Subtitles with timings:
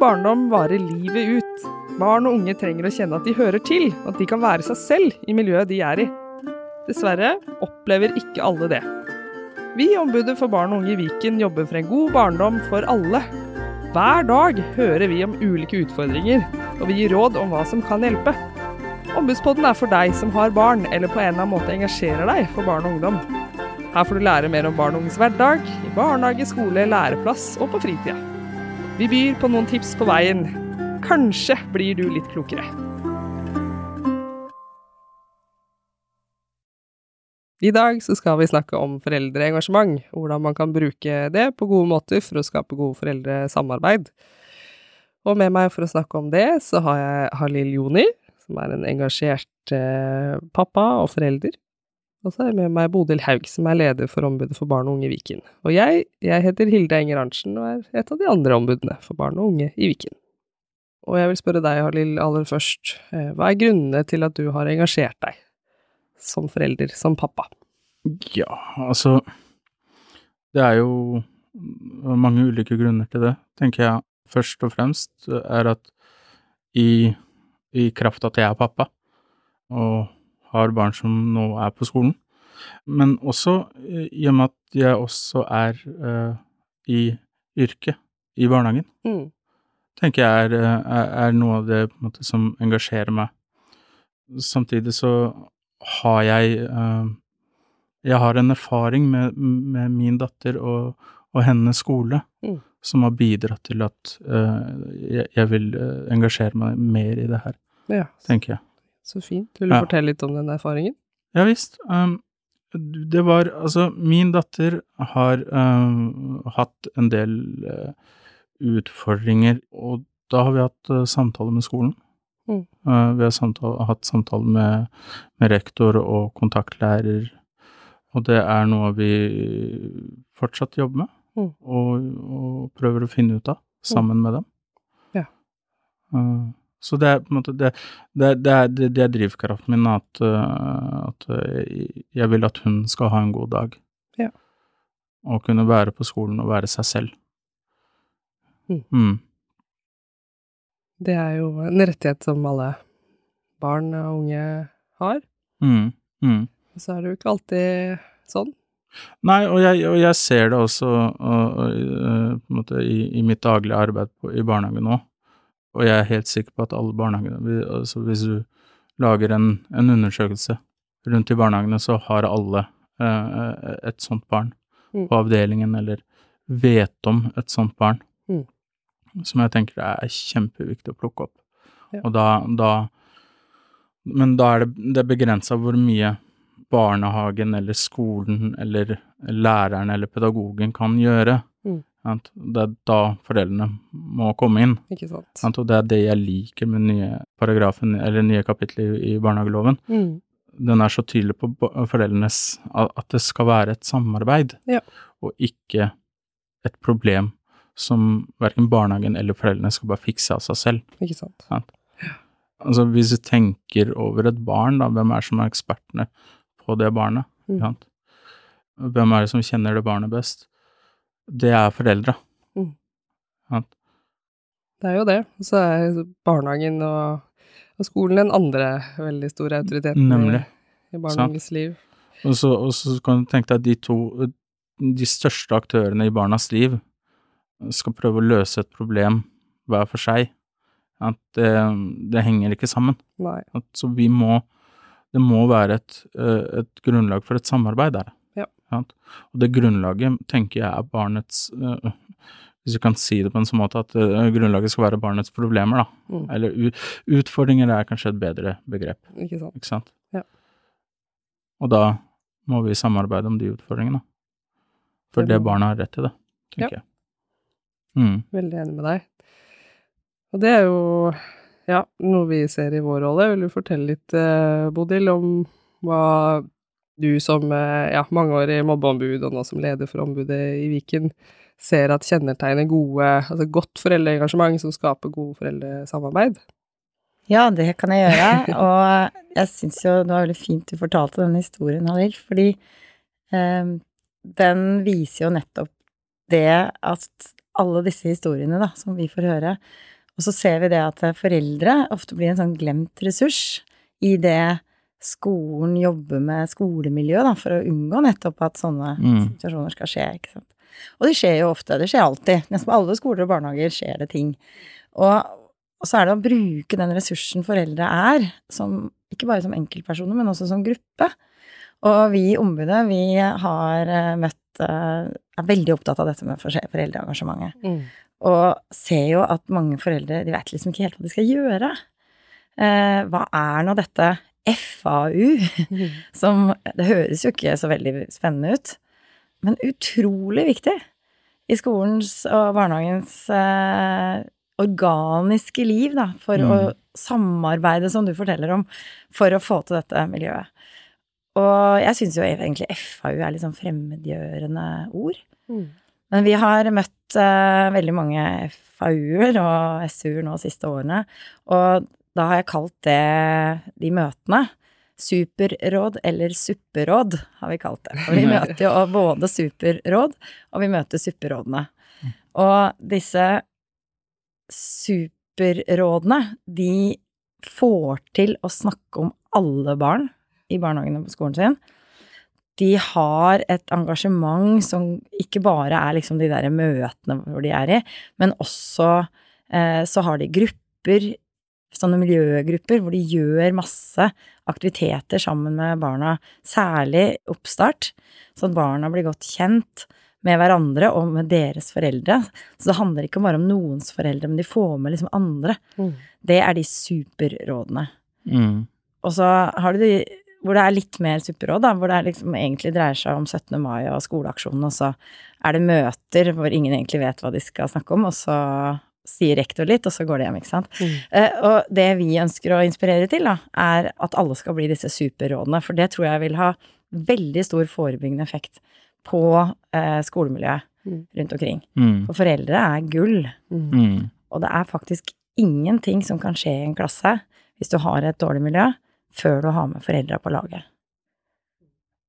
[0.00, 1.64] barndom varer livet ut.
[2.00, 4.64] Barn og unge trenger å kjenne at de hører til, og at de kan være
[4.64, 6.06] seg selv i miljøet de er i.
[6.86, 8.80] Dessverre opplever ikke alle det.
[9.76, 13.20] Vi, Ombudet for barn og unge i Viken, jobber for en god barndom for alle.
[13.92, 16.46] Hver dag hører vi om ulike utfordringer,
[16.80, 18.32] og vi gir råd om hva som kan hjelpe.
[19.20, 22.48] Ombudspodden er for deg som har barn, eller på en eller annen måte engasjerer deg
[22.56, 23.20] for barn og ungdom.
[23.92, 27.74] Her får du lære mer om barn og unges hverdag, i barnehage, skole, læreplass og
[27.74, 28.29] på fritida.
[29.00, 30.42] Vi byr på noen tips på veien.
[31.00, 32.66] Kanskje blir du litt klokere.
[37.64, 41.88] I dag så skal vi snakke om foreldreengasjement, hvordan man kan bruke det på gode
[41.88, 44.12] måter for å skape gode foreldresamarbeid.
[45.24, 48.04] Og med meg for å snakke om det, så har jeg Halil Joni,
[48.44, 51.56] som er en engasjert eh, pappa og forelder.
[52.20, 54.88] Og så er jeg med meg Bodil Haug, som er leder for Ombudet for barn
[54.90, 55.40] og unge i Viken.
[55.64, 59.16] Og jeg, jeg heter Hilde Enger Arntzen og er et av de andre ombudene for
[59.16, 60.12] barn og unge i Viken.
[61.08, 64.50] Og jeg vil spørre deg, Halil, aller først, eh, hva er grunnene til at du
[64.52, 65.38] har engasjert deg
[66.20, 67.48] som forelder, som pappa?
[68.36, 69.20] Ja, altså
[70.52, 71.22] Det er jo
[72.04, 74.04] mange ulike grunner til det, tenker jeg.
[74.30, 75.90] Først og fremst er at
[76.74, 77.10] i,
[77.72, 78.88] i kraft at jeg er pappa,
[79.70, 80.10] og
[80.52, 82.14] har barn som nå er på skolen,
[82.86, 83.54] men også
[84.12, 86.34] i og med at jeg også er uh,
[86.90, 87.16] i
[87.58, 87.96] yrket,
[88.36, 89.30] i barnehagen, Mm.
[90.00, 93.28] tenker jeg er, er, er noe av det på en måte, som engasjerer meg.
[94.40, 95.10] Samtidig så
[96.00, 97.08] har jeg uh,
[98.04, 100.94] Jeg har en erfaring med, med min datter og,
[101.34, 102.60] og hennes skole Mm.
[102.82, 104.62] som har bidratt til at uh,
[105.04, 105.66] jeg, jeg vil
[106.10, 107.56] engasjere meg mer i det her,
[107.92, 108.60] Ja, tenker jeg.
[109.06, 109.48] Så fint.
[109.60, 109.80] Vil du Ja.
[109.84, 110.94] fortelle litt om den erfaringen?
[111.34, 111.78] Ja visst.
[111.88, 112.20] Um,
[113.10, 117.92] det var Altså, min datter har um, hatt en del uh,
[118.60, 121.94] utfordringer, og da har vi hatt uh, samtaler med skolen.
[122.48, 122.66] Mm.
[122.86, 124.86] Uh, vi har samtale, hatt samtaler med,
[125.40, 127.30] med rektor og kontaktlærer,
[128.14, 129.10] og det er noe vi
[130.38, 131.08] fortsatt jobber med,
[131.38, 131.52] Mm.
[131.62, 134.44] og, og prøver å finne ut av sammen med dem.
[135.14, 135.22] Ja.
[136.12, 137.70] Uh, så det er på en måte det,
[138.16, 142.82] det, det, er, det, er drivkraften min, at, uh, at uh, jeg vil at hun
[142.88, 143.74] skal ha en god dag.
[144.20, 144.30] Ja.
[145.28, 147.10] Og kunne være på skolen og være seg selv.
[148.70, 148.84] Mm.
[148.90, 149.18] Mm.
[151.04, 152.72] Det er jo en rettighet som alle
[153.60, 154.46] barn og unge
[155.00, 155.20] har.
[155.60, 155.92] Mm.
[156.24, 156.42] Mm.
[156.80, 158.54] Så er det jo ikke alltid sånn.
[159.26, 161.60] Nei, og jeg, og jeg ser det også og, og,
[162.40, 164.98] på en måte i, i mitt daglige arbeid på, i barnehagen nå.
[165.74, 168.40] Og jeg er helt sikker på at alle barnehagene altså Hvis du
[168.98, 170.58] lager en, en undersøkelse
[171.06, 172.66] rundt i barnehagene, så har alle
[173.00, 174.54] eh, et sånt barn
[174.90, 175.04] Mm.
[175.06, 176.00] på avdelingen, eller
[176.50, 178.00] vet om et sånt barn.
[178.28, 178.40] Mm.
[179.22, 181.36] Som jeg tenker er kjempeviktig å plukke opp.
[181.92, 182.00] Ja.
[182.04, 182.24] Og da,
[182.58, 182.88] da
[184.02, 186.16] Men da er det, det begrensa hvor mye
[186.72, 188.96] barnehagen eller skolen eller
[189.28, 191.42] læreren eller pedagogen kan gjøre.
[192.00, 194.74] Det er da foreldrene må komme inn.
[194.94, 195.58] Ikke sant?
[195.60, 199.76] Og det er det jeg liker med nye paragrafen, eller nye kapitler i, barnehageloven.
[199.90, 200.20] Mm.
[200.70, 202.38] Den er så tydelig på foreldrenes
[202.74, 204.80] at det skal være et samarbeid, Ja.
[205.22, 205.90] og ikke
[206.64, 207.32] et problem
[207.76, 210.80] som verken barnehagen eller foreldrene skal bare fikse av seg selv.
[211.00, 211.46] Ikke sant?
[212.60, 216.08] Altså hvis du tenker over et barn, da, hvem er det som er ekspertene
[216.60, 217.24] på det barnet?
[217.48, 217.76] Mm.
[218.92, 220.46] Hvem er det som kjenner det barnet best?
[221.30, 222.16] Det er foreldre.
[222.58, 222.72] Mm.
[224.80, 225.18] Det er jo det.
[225.38, 227.20] Og så er barnehagen og,
[227.78, 230.42] og skolen den andre veldig store autoriteten Nemlig.
[230.90, 231.74] i, barn og unges liv.
[232.24, 233.96] Og så, og så kan du tenke deg at de to,
[234.80, 236.78] de største aktørene i barnas liv,
[237.76, 239.22] skal prøve å løse et problem
[239.68, 240.32] hver for seg.
[241.00, 241.50] At det,
[242.12, 242.96] det henger ikke sammen.
[243.20, 243.40] Nei.
[243.56, 244.42] At, så vi må
[245.10, 248.12] Det må være et, eh, et grunnlag for et samarbeid der.
[248.78, 251.90] Og det grunnlaget tenker jeg er barnets eh,
[252.64, 255.32] Hvis du kan si det på en sånn måte at uh, grunnlaget skal være barnets
[255.32, 255.86] problemer, da.
[256.12, 256.26] Mm.
[256.36, 256.74] Eller
[257.20, 259.56] utfordringer er kanskje et bedre begrep, Ikke sant?
[259.56, 259.88] ikke sant?
[260.12, 260.22] Ja.
[261.64, 261.82] Og da
[262.50, 264.02] må vi samarbeide om de utfordringene.
[265.14, 266.12] For Det det barna barnet har rett til det,
[266.54, 266.80] tenker Ja.
[266.80, 266.86] jeg.
[267.96, 268.18] Mm.
[268.32, 269.06] Veldig enig med deg.
[270.30, 270.80] Og det er jo
[271.70, 273.28] ja, noe vi ser i vår rolle.
[273.32, 275.46] Vil du fortelle litt, eh, Bodil, om
[275.86, 276.44] hva
[277.00, 281.10] du som eh, ja, mangeårig mobbeombud og nå som leder for ombudet i Viken
[281.60, 286.38] ser at kjennetegner gode, altså godt foreldreengasjement som skaper gode foreldresamarbeid?
[287.30, 288.30] Ja, det kan jeg gjøre.
[288.64, 292.48] Og jeg syns jo det var veldig fint du fortalte denne historien, Halil, fordi
[293.34, 293.76] eh,
[294.40, 295.70] den viser jo nettopp
[296.30, 296.48] det
[296.86, 297.30] at
[297.60, 299.54] alle disse historiene da, som vi får høre.
[300.16, 303.60] Og så ser vi det at foreldre ofte blir en sånn glemt ressurs
[304.04, 304.60] i det
[305.00, 309.20] skolen jobber med skolemiljø, da, for å unngå nettopp at sånne Mm.
[309.32, 310.46] situasjoner skal skje, ikke sant.
[311.00, 312.48] Og det skjer jo ofte, det skjer alltid.
[312.52, 314.34] Nesten på alle skoler og barnehager skjer det ting.
[314.96, 315.24] Og,
[315.80, 320.14] og så er det å bruke den ressursen foreldre er, som, ikke bare som enkeltpersoner,
[320.16, 321.10] men også som gruppe.
[321.88, 325.08] Og vi i Ombudet, vi har eh, møtt eh,
[325.40, 327.56] Er veldig opptatt av dette med foreldreengasjementet.
[327.64, 327.78] Mm.
[328.28, 331.70] Og ser jo at mange foreldre de vet liksom ikke helt hva de skal gjøre.
[332.60, 334.10] Eh, hva er nå dette
[334.56, 335.36] FAU?
[336.16, 338.74] Som Det høres jo ikke så veldig spennende ut,
[339.46, 340.76] men utrolig viktig
[341.50, 344.20] i skolens og barnehagens eh,
[344.60, 346.50] organiske liv, da, for Mm.
[346.52, 346.58] å
[346.94, 348.66] samarbeide, som du forteller om,
[349.10, 350.50] for å få til dette miljøet.
[351.40, 355.18] Og jeg syns jo egentlig FAU er litt sånn fremmedgjørende ord.
[355.48, 355.68] Mm.
[356.10, 358.24] Men vi har møtt eh, veldig mange
[358.78, 361.04] FAU-er og SU-er nå de siste årene,
[361.46, 361.86] og
[362.16, 363.00] da har jeg kalt det
[363.80, 364.44] de møtene
[365.00, 367.98] superråd eller supperåd, har vi kalt det.
[368.08, 370.16] Og vi møter jo både superråd,
[370.52, 371.66] og vi møter supperådene.
[372.40, 373.26] Og disse
[374.54, 376.72] superrådene, de
[377.46, 380.08] får til å snakke om alle barn
[380.50, 381.58] i barnehagene på skolen sin.
[382.60, 387.76] De har et engasjement som ikke bare er liksom de der møtene hvor de er
[387.78, 387.80] i,
[388.20, 391.14] men også eh, så har de grupper,
[391.76, 394.10] sånne miljøgrupper, hvor de gjør masse
[394.50, 397.92] aktiviteter sammen med barna, særlig oppstart,
[398.38, 399.86] så at barna blir godt kjent
[400.26, 402.18] med hverandre og med deres foreldre.
[402.58, 405.56] Så det handler ikke bare om noens foreldre, men de får med liksom andre.
[405.80, 405.94] Mm.
[406.32, 407.86] Det er de superrådene.
[408.28, 408.58] Mm.
[409.00, 409.94] Og så har du de
[410.40, 413.26] hvor det er litt mer supperåd, da, hvor det er liksom egentlig dreier seg om
[413.28, 413.58] 17.
[413.60, 414.94] mai og skoleaksjonen, og så
[415.44, 418.36] er det møter hvor ingen egentlig vet hva de skal snakke om, og så
[419.10, 420.70] sier rektor litt, og så går det hjem, ikke sant.
[420.78, 420.96] Mm.
[421.12, 424.88] Uh, og det vi ønsker å inspirere til, da, er at alle skal bli disse
[424.94, 426.52] superrådene, for det tror jeg vil ha
[426.90, 428.62] veldig stor forebyggende effekt
[429.06, 431.02] på uh, skolemiljøet Mm.
[431.12, 431.58] rundt omkring.
[431.76, 432.06] Mm.
[432.06, 433.66] For foreldre er gull, Mm.
[433.70, 434.10] Mm.
[434.32, 437.20] og det er faktisk ingenting som kan skje i en klasse
[437.58, 438.64] hvis du har et dårlig miljø,
[439.12, 440.64] før du har med foreldra på laget.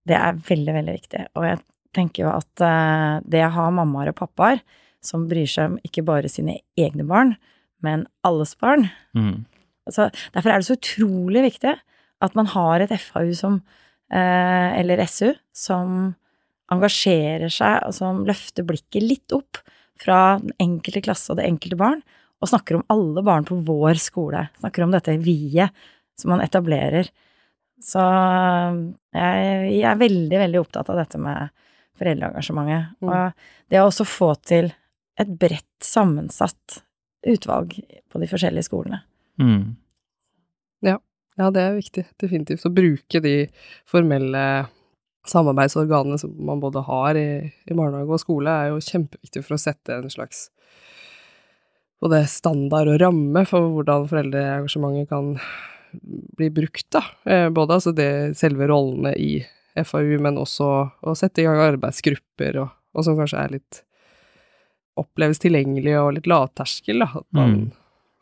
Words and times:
Det 0.07 0.15
er 0.15 0.39
veldig, 0.47 0.73
veldig 0.77 0.95
viktig. 0.95 1.25
Og 1.35 1.43
jeg 1.49 1.59
tenker 1.93 2.23
jo 2.23 2.31
at 2.31 2.63
uh, 2.63 3.19
det 3.27 3.43
å 3.45 3.51
ha 3.57 3.67
mammaer 3.75 4.13
og 4.13 4.19
pappaer 4.21 4.61
som 5.05 5.27
bryr 5.29 5.49
seg 5.49 5.71
om 5.71 5.79
ikke 5.85 6.03
bare 6.05 6.29
sine 6.31 6.59
egne 6.79 7.05
barn, 7.07 7.35
men 7.81 8.05
alles 8.27 8.53
barn 8.55 8.89
Mm. 9.17 9.45
altså, 9.87 10.11
Derfor 10.33 10.51
er 10.51 10.61
det 10.61 10.67
så 10.69 10.77
utrolig 10.77 11.41
viktig 11.47 11.75
at 12.21 12.35
man 12.35 12.45
har 12.53 12.79
et 12.81 12.93
FAU 13.01 13.33
som, 13.33 13.61
eh, 14.11 14.79
eller 14.79 15.01
SU, 15.07 15.33
som 15.53 16.15
engasjerer 16.71 17.49
seg, 17.49 17.81
og 17.87 17.93
som 17.93 18.25
løfter 18.25 18.63
blikket 18.63 19.03
litt 19.03 19.33
opp 19.33 19.57
fra 19.99 20.37
den 20.39 20.53
enkelte 20.59 21.01
klasse 21.01 21.31
og 21.31 21.37
det 21.37 21.49
enkelte 21.49 21.77
barn, 21.77 22.03
og 22.41 22.49
snakker 22.49 22.75
om 22.77 22.85
alle 22.89 23.21
barn 23.25 23.45
på 23.45 23.57
vår 23.65 23.99
skole. 24.01 24.49
Snakker 24.59 24.83
om 24.83 24.91
dette 24.91 25.17
vi-et 25.21 25.73
som 26.17 26.31
man 26.33 26.41
etablerer. 26.41 27.09
Så 27.81 28.01
jeg, 29.13 29.73
jeg 29.73 29.89
er 29.89 29.99
veldig, 29.99 30.37
veldig 30.37 30.61
opptatt 30.61 30.89
av 30.89 31.01
dette 31.01 31.21
med 31.21 31.49
foreldreengasjementet. 32.01 32.95
Mm. 33.01 33.09
Og 33.09 33.69
det 33.69 33.81
å 33.81 33.89
også 33.89 34.07
få 34.07 34.31
til 34.45 34.71
et 35.19 35.31
bredt 35.41 35.83
sammensatt 35.83 36.81
utvalg 37.27 37.75
på 38.09 38.21
de 38.21 38.29
forskjellige 38.29 38.69
skolene. 38.69 39.03
Mm. 39.41 39.75
Ja, 41.39 41.47
det 41.53 41.61
er 41.63 41.77
viktig, 41.77 42.03
definitivt. 42.19 42.65
Å 42.67 42.73
bruke 42.75 43.21
de 43.23 43.35
formelle 43.89 44.43
samarbeidsorganene 45.27 46.17
som 46.19 46.33
man 46.43 46.59
både 46.61 46.83
har 46.87 47.17
i, 47.17 47.29
i 47.69 47.77
barnehage 47.77 48.17
og 48.17 48.21
skole, 48.21 48.51
er 48.51 48.71
jo 48.71 48.81
kjempeviktig 48.83 49.43
for 49.45 49.55
å 49.55 49.61
sette 49.61 49.95
en 49.95 50.11
slags 50.11 50.49
både 52.01 52.23
standard 52.29 52.89
og 52.89 52.99
ramme 53.03 53.43
for 53.45 53.69
hvordan 53.75 54.07
foreldreengasjementet 54.09 55.09
kan 55.11 55.35
bli 56.37 56.49
brukt, 56.53 56.87
da. 56.93 57.03
Eh, 57.29 57.47
Både 57.53 57.77
altså 57.77 57.93
det 57.93 58.39
selve 58.39 58.67
rollene 58.71 59.13
i 59.19 59.31
FAU, 59.85 60.17
men 60.23 60.39
også 60.41 60.67
å 61.05 61.15
sette 61.17 61.43
i 61.43 61.45
gang 61.45 61.61
arbeidsgrupper, 61.61 62.57
og, 62.63 62.73
og 62.97 63.05
som 63.05 63.19
kanskje 63.19 63.43
er 63.43 63.57
litt 63.59 63.81
oppleves 65.01 65.41
tilgjengelig 65.43 65.95
og 65.99 66.13
litt 66.17 66.29
lavterskel, 66.29 67.03
da. 67.03 67.09
At 67.21 67.27
man 67.35 67.55
Mm. 67.55 67.71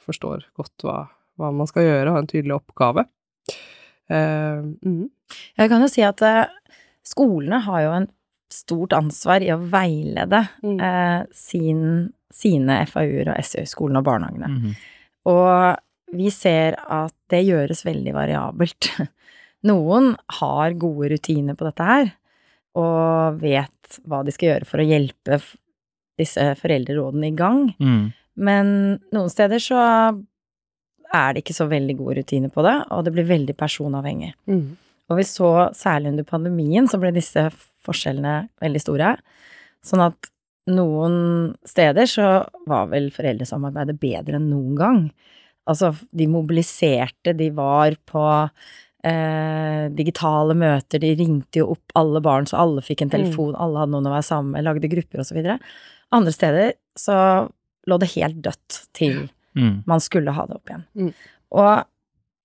forstår 0.10 0.46
godt 0.58 0.86
hva, 0.88 0.98
hva 1.38 1.52
man 1.54 1.68
skal 1.70 1.84
gjøre, 1.86 2.12
ha 2.16 2.22
en 2.24 2.28
tydelig 2.32 2.56
oppgave. 2.58 3.06
Uh, 4.10 4.66
mm. 4.82 5.10
Jeg 5.60 5.70
kan 5.70 5.84
jo 5.84 5.90
si 5.92 6.02
at 6.06 6.22
uh, 6.26 6.46
skolene 7.06 7.60
har 7.62 7.84
jo 7.86 7.92
en 8.00 8.08
stort 8.50 8.96
ansvar 8.98 9.44
i 9.46 9.52
å 9.54 9.60
veilede 9.70 10.48
Mm. 10.66 10.80
uh, 10.82 11.28
sin, 11.36 11.84
sine 12.34 12.80
FAU-er 12.90 13.30
og 13.36 13.44
SU, 13.46 13.62
skolene 13.70 14.02
og 14.02 14.08
barnehagene. 14.10 14.50
-hmm. 14.50 14.74
Og 15.30 15.78
vi 16.18 16.30
ser 16.34 16.74
at 16.90 17.14
det 17.30 17.44
gjøres 17.46 17.86
veldig 17.86 18.14
variabelt. 18.14 18.90
Noen 19.70 20.16
har 20.40 20.74
gode 20.74 21.10
rutiner 21.12 21.54
på 21.56 21.66
dette 21.66 21.84
her, 21.84 22.12
og 22.76 23.40
vet 23.42 24.00
hva 24.08 24.24
de 24.26 24.32
skal 24.32 24.50
gjøre 24.50 24.66
for 24.66 24.80
å 24.80 24.88
hjelpe 24.88 25.42
disse 26.20 26.44
foreldrerådene 26.60 27.32
i 27.32 27.38
gang. 27.38 27.70
Mm. 27.80 28.04
Men 28.40 28.74
noen 29.16 29.32
steder 29.32 29.62
så 29.64 29.80
er 31.10 31.34
det 31.34 31.44
ikke 31.44 31.58
så 31.58 31.68
veldig 31.70 31.96
gode 32.00 32.20
rutiner 32.20 32.52
på 32.54 32.64
det, 32.66 32.76
og 32.94 33.06
det 33.06 33.14
blir 33.16 33.28
veldig 33.30 33.56
personavhengig. 33.58 34.34
Mm. 34.50 34.78
Og 35.10 35.18
vi 35.18 35.26
så 35.26 35.52
særlig 35.78 36.14
under 36.14 36.28
pandemien 36.28 36.88
så 36.90 37.00
ble 37.02 37.12
disse 37.16 37.48
forskjellene 37.86 38.44
veldig 38.62 38.82
store. 38.84 39.16
Sånn 39.86 40.04
at 40.06 40.30
noen 40.70 41.16
steder 41.66 42.10
så 42.10 42.28
var 42.70 42.92
vel 42.92 43.10
foreldresamarbeidet 43.14 43.98
bedre 44.02 44.38
enn 44.38 44.52
noen 44.52 44.76
gang. 44.78 45.02
Altså, 45.70 45.94
de 46.16 46.28
mobiliserte, 46.30 47.34
de 47.38 47.50
var 47.58 47.96
på 48.10 48.26
eh, 49.06 49.86
digitale 49.98 50.56
møter, 50.58 51.02
de 51.02 51.14
ringte 51.18 51.62
jo 51.62 51.72
opp 51.76 51.96
alle 52.00 52.22
barn, 52.26 52.50
så 52.50 52.60
alle 52.62 52.84
fikk 52.86 53.06
en 53.06 53.14
telefon, 53.14 53.56
alle 53.58 53.82
hadde 53.82 53.96
noen 53.96 54.10
å 54.10 54.14
være 54.16 54.28
sammen 54.30 54.54
med, 54.56 54.66
lagde 54.68 54.92
grupper 54.92 55.24
og 55.24 55.30
så 55.30 55.38
videre. 55.38 55.60
Andre 56.12 56.32
steder 56.34 56.74
så 56.98 57.16
lå 57.88 57.98
det 58.00 58.14
helt 58.16 58.42
dødt 58.46 58.80
til 58.98 59.30
Mm. 59.58 59.84
man 59.90 60.00
skulle 60.00 60.32
ha 60.32 60.44
det 60.46 60.56
opp 60.56 60.70
igjen. 60.70 60.84
Mm. 60.96 61.14
Og 61.58 61.84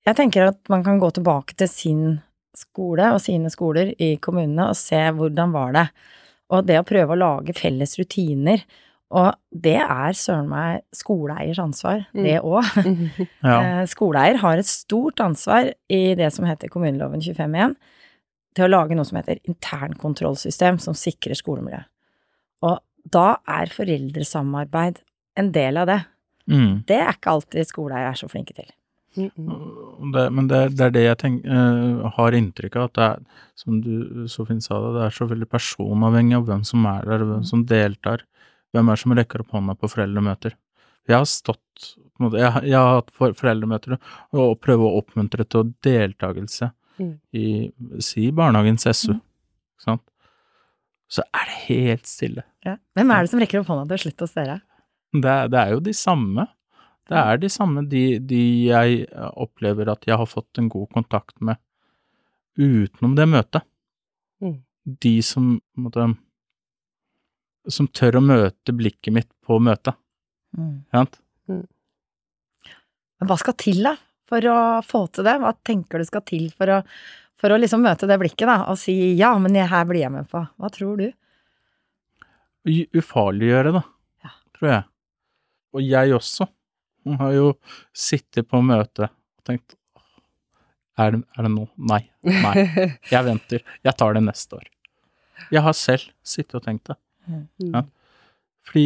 jeg 0.06 0.16
tenker 0.16 0.49
at 0.49 0.59
man 0.73 0.83
kan 0.83 0.99
gå 0.99 1.11
tilbake 1.12 1.54
til 1.54 1.68
sin 1.68 2.23
skole 2.56 3.11
og 3.12 3.21
sine 3.21 3.50
skoler 3.52 3.92
i 4.00 4.16
kommunene 4.16 4.71
og 4.71 4.76
se 4.76 4.97
hvordan 5.12 5.52
var 5.52 5.73
det. 5.76 5.85
Og 6.50 6.64
det 6.66 6.78
å 6.80 6.87
prøve 6.88 7.12
å 7.14 7.18
lage 7.21 7.52
felles 7.54 7.92
rutiner, 8.00 8.64
og 9.14 9.35
det 9.52 9.76
er 9.85 10.16
søren 10.16 10.49
meg 10.49 10.80
skoleeiers 10.97 11.59
ansvar, 11.61 12.06
Mm. 12.14 12.23
det 12.25 12.40
òg. 12.40 12.64
Mhm. 12.88 13.28
Ja. 13.44 13.85
Skoleeier 13.87 14.37
har 14.40 14.56
et 14.59 14.66
stort 14.66 15.21
ansvar 15.21 15.73
i 15.90 16.14
det 16.14 16.33
som 16.33 16.47
heter 16.47 16.68
kommuneloven 16.73 17.21
25.1, 17.23 17.76
til 18.56 18.64
å 18.64 18.71
lage 18.71 18.97
noe 18.97 19.04
som 19.04 19.16
heter 19.21 19.38
internkontrollsystem, 19.47 20.80
som 20.80 20.94
sikrer 20.94 21.35
skolemiljøet. 21.37 21.85
Og 22.62 22.78
da 23.11 23.37
er 23.49 23.67
foreldresamarbeid 23.73 25.01
en 25.37 25.53
del 25.53 25.77
av 25.77 25.87
det. 25.91 26.01
Mm. 26.51 26.85
Det 26.87 26.97
er 27.01 27.13
ikke 27.15 27.33
alltid 27.33 27.67
skoleeiere 27.69 28.13
er 28.13 28.19
så 28.21 28.29
flinke 28.31 28.55
til. 28.57 28.69
Mm, 29.17 29.31
mm. 29.39 30.13
Det, 30.13 30.23
men 30.35 30.49
det, 30.51 30.57
er- 30.59 30.73
det 30.75 30.85
er 30.89 30.91
det 30.95 31.03
jeg 31.05 31.19
tenk, 31.23 31.45
uh, 31.47 32.09
har 32.17 32.33
inntrykk 32.35 32.77
av, 32.81 32.85
at 32.91 32.95
det 32.99 33.05
er, 33.05 33.43
som 33.55 33.81
du 33.81 34.27
så 34.29 34.47
fint 34.49 34.63
sa 34.65 34.81
det, 34.83 34.93
det 34.97 35.05
er 35.07 35.15
så 35.15 35.29
veldig 35.31 35.49
personavhengig 35.53 36.35
av 36.41 36.47
hvem 36.49 36.65
som 36.67 36.85
er 36.91 37.05
der, 37.07 37.25
hvem 37.29 37.45
som 37.47 37.63
deltar, 37.71 38.25
hvem 38.75 38.89
er 38.91 38.97
det 38.99 39.03
som 39.05 39.15
rekker 39.15 39.45
opp 39.45 39.55
hånda 39.55 39.77
på 39.79 39.91
foreldremøter. 39.93 40.57
Jeg 41.07 41.17
har 41.21 41.29
stått, 41.31 41.95
på 41.95 42.19
en 42.21 42.27
måte, 42.27 42.41
jeg, 42.43 42.51
har- 42.57 42.65
jeg 42.67 42.79
har 42.81 42.95
hatt 42.99 43.11
for, 43.15 43.33
foreldremøter 43.39 43.99
og 44.33 44.59
prøve 44.65 44.89
å 44.89 44.99
oppmuntre 45.03 45.47
til 45.49 45.75
deltakelse 45.83 46.73
Mm. 46.95 47.15
i, 47.35 47.73
si, 47.99 48.29
barnehagens 48.31 48.85
SU, 48.87 49.15
Mm. 49.15 49.21
ikke 49.75 49.83
sant? 49.83 50.03
Så 51.14 51.23
er 51.30 51.47
det 51.47 51.59
helt 51.68 52.09
stille. 52.11 52.42
Hvem 52.64 53.12
er 53.14 53.25
det 53.25 53.30
som 53.30 53.42
rekker 53.42 53.61
opp 53.61 53.71
hånda 53.71 53.87
til 53.92 54.09
slutt 54.09 54.25
hos 54.25 54.35
dere? 54.35 54.59
Det, 55.14 55.35
det 55.52 55.61
er 55.61 55.75
jo 55.76 55.83
de 55.85 55.94
samme. 55.94 56.49
Det 57.09 57.21
er 57.21 57.38
de 57.38 57.50
samme 57.52 57.85
de, 57.87 58.02
de 58.25 58.42
jeg 58.71 59.04
opplever 59.44 59.90
at 59.92 60.06
jeg 60.09 60.18
har 60.18 60.28
fått 60.28 60.59
en 60.59 60.71
god 60.73 60.88
kontakt 60.97 61.37
med 61.44 61.61
utenom 62.59 63.14
det 63.18 63.26
møtet. 63.28 63.66
Mm. 64.42 64.56
De 65.04 65.14
som 65.25 65.54
på 65.59 65.80
en 65.80 65.87
måte 65.87 66.06
Som 67.73 67.87
tør 67.88 68.18
å 68.18 68.21
møte 68.21 68.75
blikket 68.76 69.14
mitt 69.14 69.30
på 69.47 69.56
møtet. 69.56 69.97
Mm. 70.52 70.83
Sant? 70.92 71.14
Men 71.49 73.30
hva 73.30 73.38
skal 73.40 73.56
til, 73.56 73.78
da, 73.87 73.94
for 74.28 74.44
å 74.50 74.56
få 74.85 75.06
til 75.14 75.25
det? 75.25 75.38
Hva 75.40 75.54
tenker 75.64 76.02
du 76.02 76.04
skal 76.04 76.25
til 76.28 76.50
for 76.52 76.75
å, 76.75 76.83
for 77.45 77.53
å 77.53 77.61
liksom 77.61 77.83
møte 77.85 78.09
det 78.09 78.17
blikket, 78.23 78.47
da, 78.49 78.55
og 78.73 78.79
si 78.81 78.95
ja, 79.21 79.35
men 79.37 79.53
jeg, 79.59 79.69
her 79.69 79.85
blir 79.85 80.01
jeg 80.07 80.13
med 80.15 80.29
på. 80.33 80.41
Hva 80.57 80.71
tror 80.73 80.97
du? 81.03 81.11
Ufarliggjøre 82.97 83.73
da, 83.77 83.83
Ja. 84.25 84.31
tror 84.57 84.71
jeg. 84.71 84.85
Og 85.75 85.83
jeg 85.85 86.15
også. 86.17 86.47
Jeg 87.05 87.19
har 87.21 87.33
jo 87.37 87.49
sittet 87.93 88.47
på 88.49 88.63
møte 88.65 89.11
og 89.11 89.45
tenkt 89.45 89.75
er 90.97 91.11
det, 91.11 91.21
er 91.37 91.43
det 91.43 91.51
nå? 91.51 91.65
Nei. 91.91 91.99
Nei. 92.23 92.53
Jeg 93.11 93.25
venter. 93.27 93.65
Jeg 93.83 93.97
tar 93.99 94.15
det 94.15 94.21
neste 94.23 94.61
år. 94.61 94.69
Jeg 95.51 95.61
har 95.67 95.75
selv 95.75 96.05
sittet 96.23 96.55
og 96.55 96.63
tenkt 96.63 96.87
det. 96.87 96.95
Mm. 97.27 97.49
Ja. 97.75 97.83
Fordi 98.65 98.85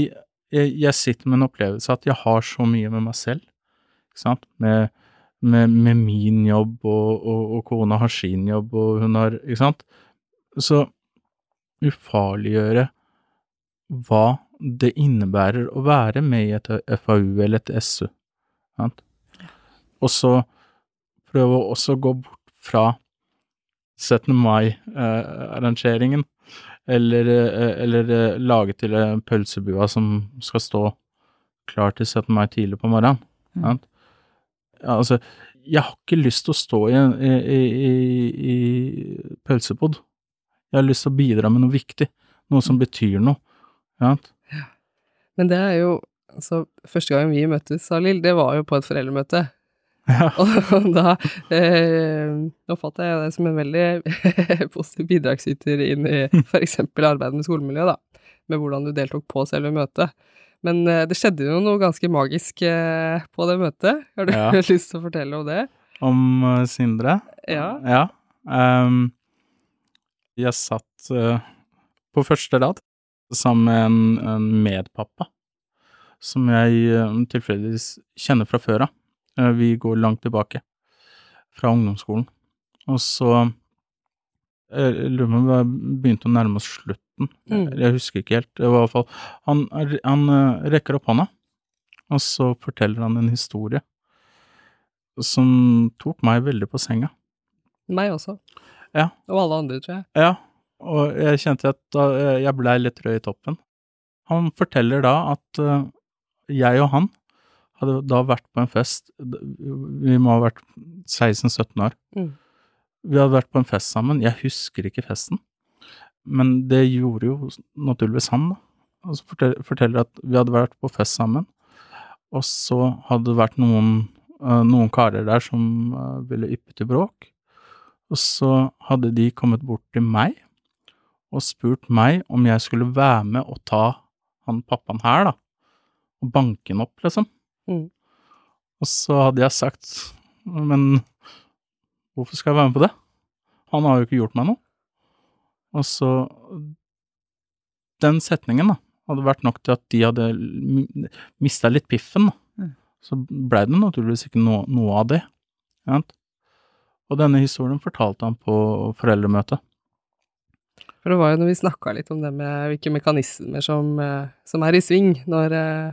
jeg, 0.50 0.70
jeg 0.80 0.94
sitter 0.96 1.28
med 1.28 1.36
en 1.42 1.46
opplevelse 1.50 1.92
at 1.92 2.08
jeg 2.08 2.16
har 2.16 2.40
så 2.48 2.64
mye 2.64 2.88
med 2.90 3.04
meg 3.04 3.14
selv, 3.14 3.44
ikke 4.08 4.22
sant, 4.24 4.46
med, 4.56 4.88
med, 5.40 5.70
med 5.70 5.96
min 5.96 6.44
jobb, 6.46 6.78
og, 6.84 7.10
og, 7.22 7.56
og 7.58 7.64
kona 7.68 7.98
har 8.02 8.12
sin 8.12 8.46
jobb, 8.48 8.74
og 8.74 9.02
hun 9.04 9.18
har, 9.18 9.38
ikke 9.44 9.60
sant, 9.60 9.84
så 10.58 10.84
ufarliggjøre 11.84 12.88
hva 14.08 14.24
det 14.58 14.90
innebærer 14.98 15.68
å 15.70 15.84
være 15.86 16.22
med 16.26 16.48
i 16.48 16.56
et 16.56 16.70
FAU 17.04 17.38
eller 17.44 17.60
et 17.60 17.70
SU, 17.84 18.08
sant, 18.78 19.04
og 20.02 20.10
så 20.12 20.32
prøve 21.28 21.58
å 21.58 21.68
også 21.74 21.98
gå 22.00 22.16
bort 22.22 22.42
fra 22.68 22.88
17. 23.98 24.34
mai-arrangeringen, 24.34 26.24
eller, 26.88 27.28
eh, 27.28 27.82
eller 27.84 28.10
eh, 28.10 28.38
lage 28.40 28.72
til 28.80 28.94
en 28.96 29.20
pølsebua 29.20 29.88
som 29.90 30.30
skal 30.40 30.62
stå 30.64 30.82
klar 31.68 31.92
til 31.92 32.06
17. 32.06 32.32
mai 32.32 32.46
tidlig 32.48 32.78
på 32.80 32.88
morgenen. 32.88 33.20
Mm. 33.52 33.64
sant? 33.66 33.84
Altså, 34.84 35.18
jeg 35.68 35.84
har 35.84 35.94
ikke 35.96 36.20
lyst 36.20 36.46
til 36.46 36.54
å 36.54 36.58
stå 36.58 36.80
i, 36.88 37.00
i, 37.28 37.58
i, 37.58 37.90
i, 38.52 38.56
pølsepod. 39.46 39.98
Jeg 40.72 40.80
har 40.80 40.86
lyst 40.86 41.04
til 41.06 41.12
å 41.12 41.18
bidra 41.18 41.50
med 41.52 41.64
noe 41.64 41.72
viktig, 41.72 42.08
noe 42.52 42.64
som 42.64 42.78
betyr 42.80 43.18
noe. 43.24 43.40
Ja. 44.02 44.14
Men 45.38 45.50
det 45.50 45.58
er 45.58 45.72
jo 45.80 45.92
altså, 46.30 46.64
Første 46.86 47.14
gang 47.14 47.32
vi 47.32 47.46
møttes, 47.50 47.86
Salil, 47.88 48.20
det 48.22 48.34
var 48.38 48.56
jo 48.58 48.66
på 48.68 48.78
et 48.78 48.86
foreldremøte. 48.86 49.44
Ja. 50.08 50.30
Og 50.76 50.88
da 50.94 51.16
eh, 51.52 52.30
oppfatter 52.72 53.10
jeg 53.10 53.20
deg 53.22 53.34
som 53.34 53.48
en 53.50 53.58
veldig 53.58 53.86
positiv 54.74 55.10
bidragsyter 55.10 55.82
inn 55.84 56.08
i 56.08 56.22
f.eks. 56.46 56.80
arbeidet 56.80 57.34
med 57.36 57.48
skolemiljø, 57.48 57.90
da. 57.90 57.98
Med 58.48 58.62
hvordan 58.62 58.88
du 58.88 58.94
deltok 58.96 59.26
på 59.28 59.44
selve 59.48 59.72
møtet. 59.74 60.14
Men 60.66 60.82
eh, 60.90 61.04
det 61.06 61.16
skjedde 61.18 61.46
jo 61.46 61.60
noe 61.62 61.78
ganske 61.80 62.08
magisk 62.10 62.62
eh, 62.66 63.22
på 63.34 63.46
det 63.50 63.58
møtet. 63.60 64.04
Har 64.18 64.26
du 64.28 64.32
Ja. 64.34 64.48
lyst 64.72 64.90
til 64.92 65.00
å 65.00 65.04
fortelle 65.06 65.38
om 65.38 65.46
det? 65.46 65.66
Om 66.04 66.20
eh, 66.52 66.64
Sindre? 66.70 67.20
Ja. 67.48 67.68
Ja. 67.86 68.02
Um, 68.48 69.10
jeg 70.38 70.54
satt 70.56 71.08
uh, 71.12 71.40
på 72.14 72.22
første 72.24 72.60
rad 72.62 72.78
sammen 73.34 73.66
med 73.66 73.80
en, 73.82 73.96
en 74.30 74.46
medpappa, 74.64 75.26
som 76.22 76.46
jeg 76.48 76.94
uh, 76.94 77.16
tilfeldigvis 77.28 77.88
kjenner 78.18 78.48
fra 78.48 78.60
før 78.62 78.86
av. 78.86 78.92
Uh, 79.38 79.50
vi 79.58 79.72
går 79.80 79.98
langt 80.00 80.22
tilbake, 80.24 80.62
fra 81.58 81.72
ungdomsskolen. 81.74 82.26
Og 82.88 83.00
så 83.02 83.48
Jeg 84.68 85.10
lurer 85.10 85.28
på 85.32 85.38
om 85.38 85.46
vi 85.48 85.58
begynte 86.04 86.28
å 86.28 86.32
nærme 86.32 86.60
oss 86.60 86.66
slutten. 87.18 87.28
Mm. 87.50 87.66
Jeg 87.78 87.94
husker 87.96 88.22
ikke 88.22 88.38
helt. 88.38 88.50
Det 88.56 88.68
var 88.68 88.78
i 88.78 88.86
hvert 88.86 88.94
fall 88.94 89.06
Han, 89.48 89.66
han 90.04 90.24
eh, 90.28 90.70
rekker 90.74 90.98
opp 90.98 91.08
hånda, 91.10 91.28
og 92.10 92.20
så 92.20 92.54
forteller 92.62 93.02
han 93.02 93.16
en 93.16 93.28
historie 93.28 93.82
som 95.18 95.90
tok 95.98 96.22
meg 96.22 96.44
veldig 96.46 96.68
på 96.70 96.78
senga. 96.78 97.10
Meg 97.90 98.12
også. 98.14 98.36
Ja. 98.94 99.10
Og 99.26 99.40
alle 99.42 99.56
andre, 99.64 99.80
tror 99.82 99.96
jeg. 99.96 100.04
Ja, 100.14 100.36
og 100.78 101.16
jeg 101.18 101.40
kjente 101.42 101.72
at 101.74 101.98
eh, 101.98 102.42
jeg 102.44 102.54
blei 102.54 102.78
litt 102.78 103.00
rød 103.02 103.18
i 103.18 103.24
toppen. 103.24 103.58
Han 104.30 104.52
forteller 104.54 105.02
da 105.02 105.14
at 105.34 105.62
eh, 105.62 105.88
jeg 106.54 106.84
og 106.84 106.92
han 106.94 107.08
hadde 107.78 108.00
da 108.10 108.22
vært 108.26 108.46
på 108.54 108.62
en 108.62 108.70
fest, 108.70 109.10
vi 109.18 110.16
må 110.18 110.32
ha 110.34 110.42
vært 110.48 110.62
16-17 111.06 111.82
år. 111.82 111.94
Mm. 112.16 112.32
Vi 113.08 113.20
hadde 113.20 113.36
vært 113.36 113.50
på 113.54 113.60
en 113.60 113.68
fest 113.68 113.94
sammen, 113.94 114.22
jeg 114.22 114.34
husker 114.40 114.88
ikke 114.88 115.04
festen, 115.06 115.38
men 116.28 116.68
det 116.70 116.84
gjorde 116.86 117.30
jo 117.30 117.50
naturligvis 117.88 118.30
han 118.34 118.50
da. 118.52 118.58
Og 119.08 119.16
så 119.16 119.24
forteller, 119.30 119.64
forteller 119.64 120.02
at 120.02 120.20
vi 120.24 120.36
hadde 120.36 120.54
vært 120.54 120.74
på 120.82 120.90
fest 120.92 121.16
sammen, 121.16 121.46
og 122.34 122.44
så 122.44 122.92
hadde 123.08 123.30
det 123.30 123.38
vært 123.38 123.56
noen, 123.60 124.08
eh, 124.42 124.62
noen 124.66 124.90
karer 124.92 125.24
der 125.24 125.40
som 125.44 125.94
eh, 125.94 126.18
ville 126.28 126.50
yppe 126.56 126.74
til 126.76 126.88
bråk, 126.90 127.30
og 128.08 128.20
så 128.20 128.52
hadde 128.88 129.12
de 129.16 129.30
kommet 129.36 129.64
bort 129.64 129.84
til 129.94 130.04
meg 130.04 130.36
og 131.28 131.44
spurt 131.44 131.88
meg 131.92 132.22
om 132.32 132.46
jeg 132.48 132.64
skulle 132.64 132.88
være 132.96 133.24
med 133.28 133.44
og 133.44 133.60
ta 133.68 133.84
han 134.48 134.62
pappaen 134.64 135.02
her, 135.04 135.28
da, 135.28 135.34
og 136.24 136.32
banke 136.32 136.72
han 136.72 136.84
opp, 136.84 136.94
liksom. 137.04 137.28
Mm. 137.68 137.88
Og 138.80 138.88
så 138.88 139.18
hadde 139.26 139.44
jeg 139.44 139.56
sagt, 139.56 139.90
men 140.44 141.02
hvorfor 142.16 142.38
skal 142.38 142.52
jeg 142.52 142.60
være 142.60 142.70
med 142.70 142.78
på 142.78 142.84
det? 142.86 142.92
Han 143.74 143.84
har 143.84 143.98
jo 143.98 144.08
ikke 144.08 144.20
gjort 144.22 144.38
meg 144.38 144.48
noe. 144.48 144.60
Og 145.76 145.84
så 145.84 146.10
Den 148.00 148.20
setningen, 148.22 148.68
da, 148.70 148.76
hadde 149.10 149.24
vært 149.26 149.42
nok 149.42 149.56
til 149.66 149.74
at 149.74 149.82
de 149.90 150.04
hadde 150.06 150.26
mista 151.42 151.66
litt 151.72 151.88
piffen, 151.90 152.28
da. 152.30 152.34
Mm. 152.62 152.74
Så 153.02 153.16
blei 153.26 153.64
det 153.66 153.74
naturligvis 153.74 154.28
ikke 154.28 154.38
noe, 154.42 154.60
noe 154.70 155.00
av 155.00 155.08
det. 155.10 155.18
Vet? 155.90 156.12
Og 157.10 157.18
denne 157.18 157.40
historien 157.42 157.80
fortalte 157.82 158.28
han 158.28 158.36
på 158.38 158.54
foreldremøtet. 159.00 159.58
For 161.02 161.10
det 161.10 161.18
var 161.18 161.32
jo 161.32 161.40
når 161.40 161.50
vi 161.50 161.58
snakka 161.58 161.94
litt 161.96 162.10
om 162.14 162.20
det 162.22 162.30
med 162.36 162.70
hvilke 162.72 162.92
mekanismer 162.92 163.64
som, 163.64 163.96
som 164.46 164.66
er 164.66 164.76
i 164.76 164.82
sving 164.84 165.12
når 165.30 165.54
eh, 165.56 165.92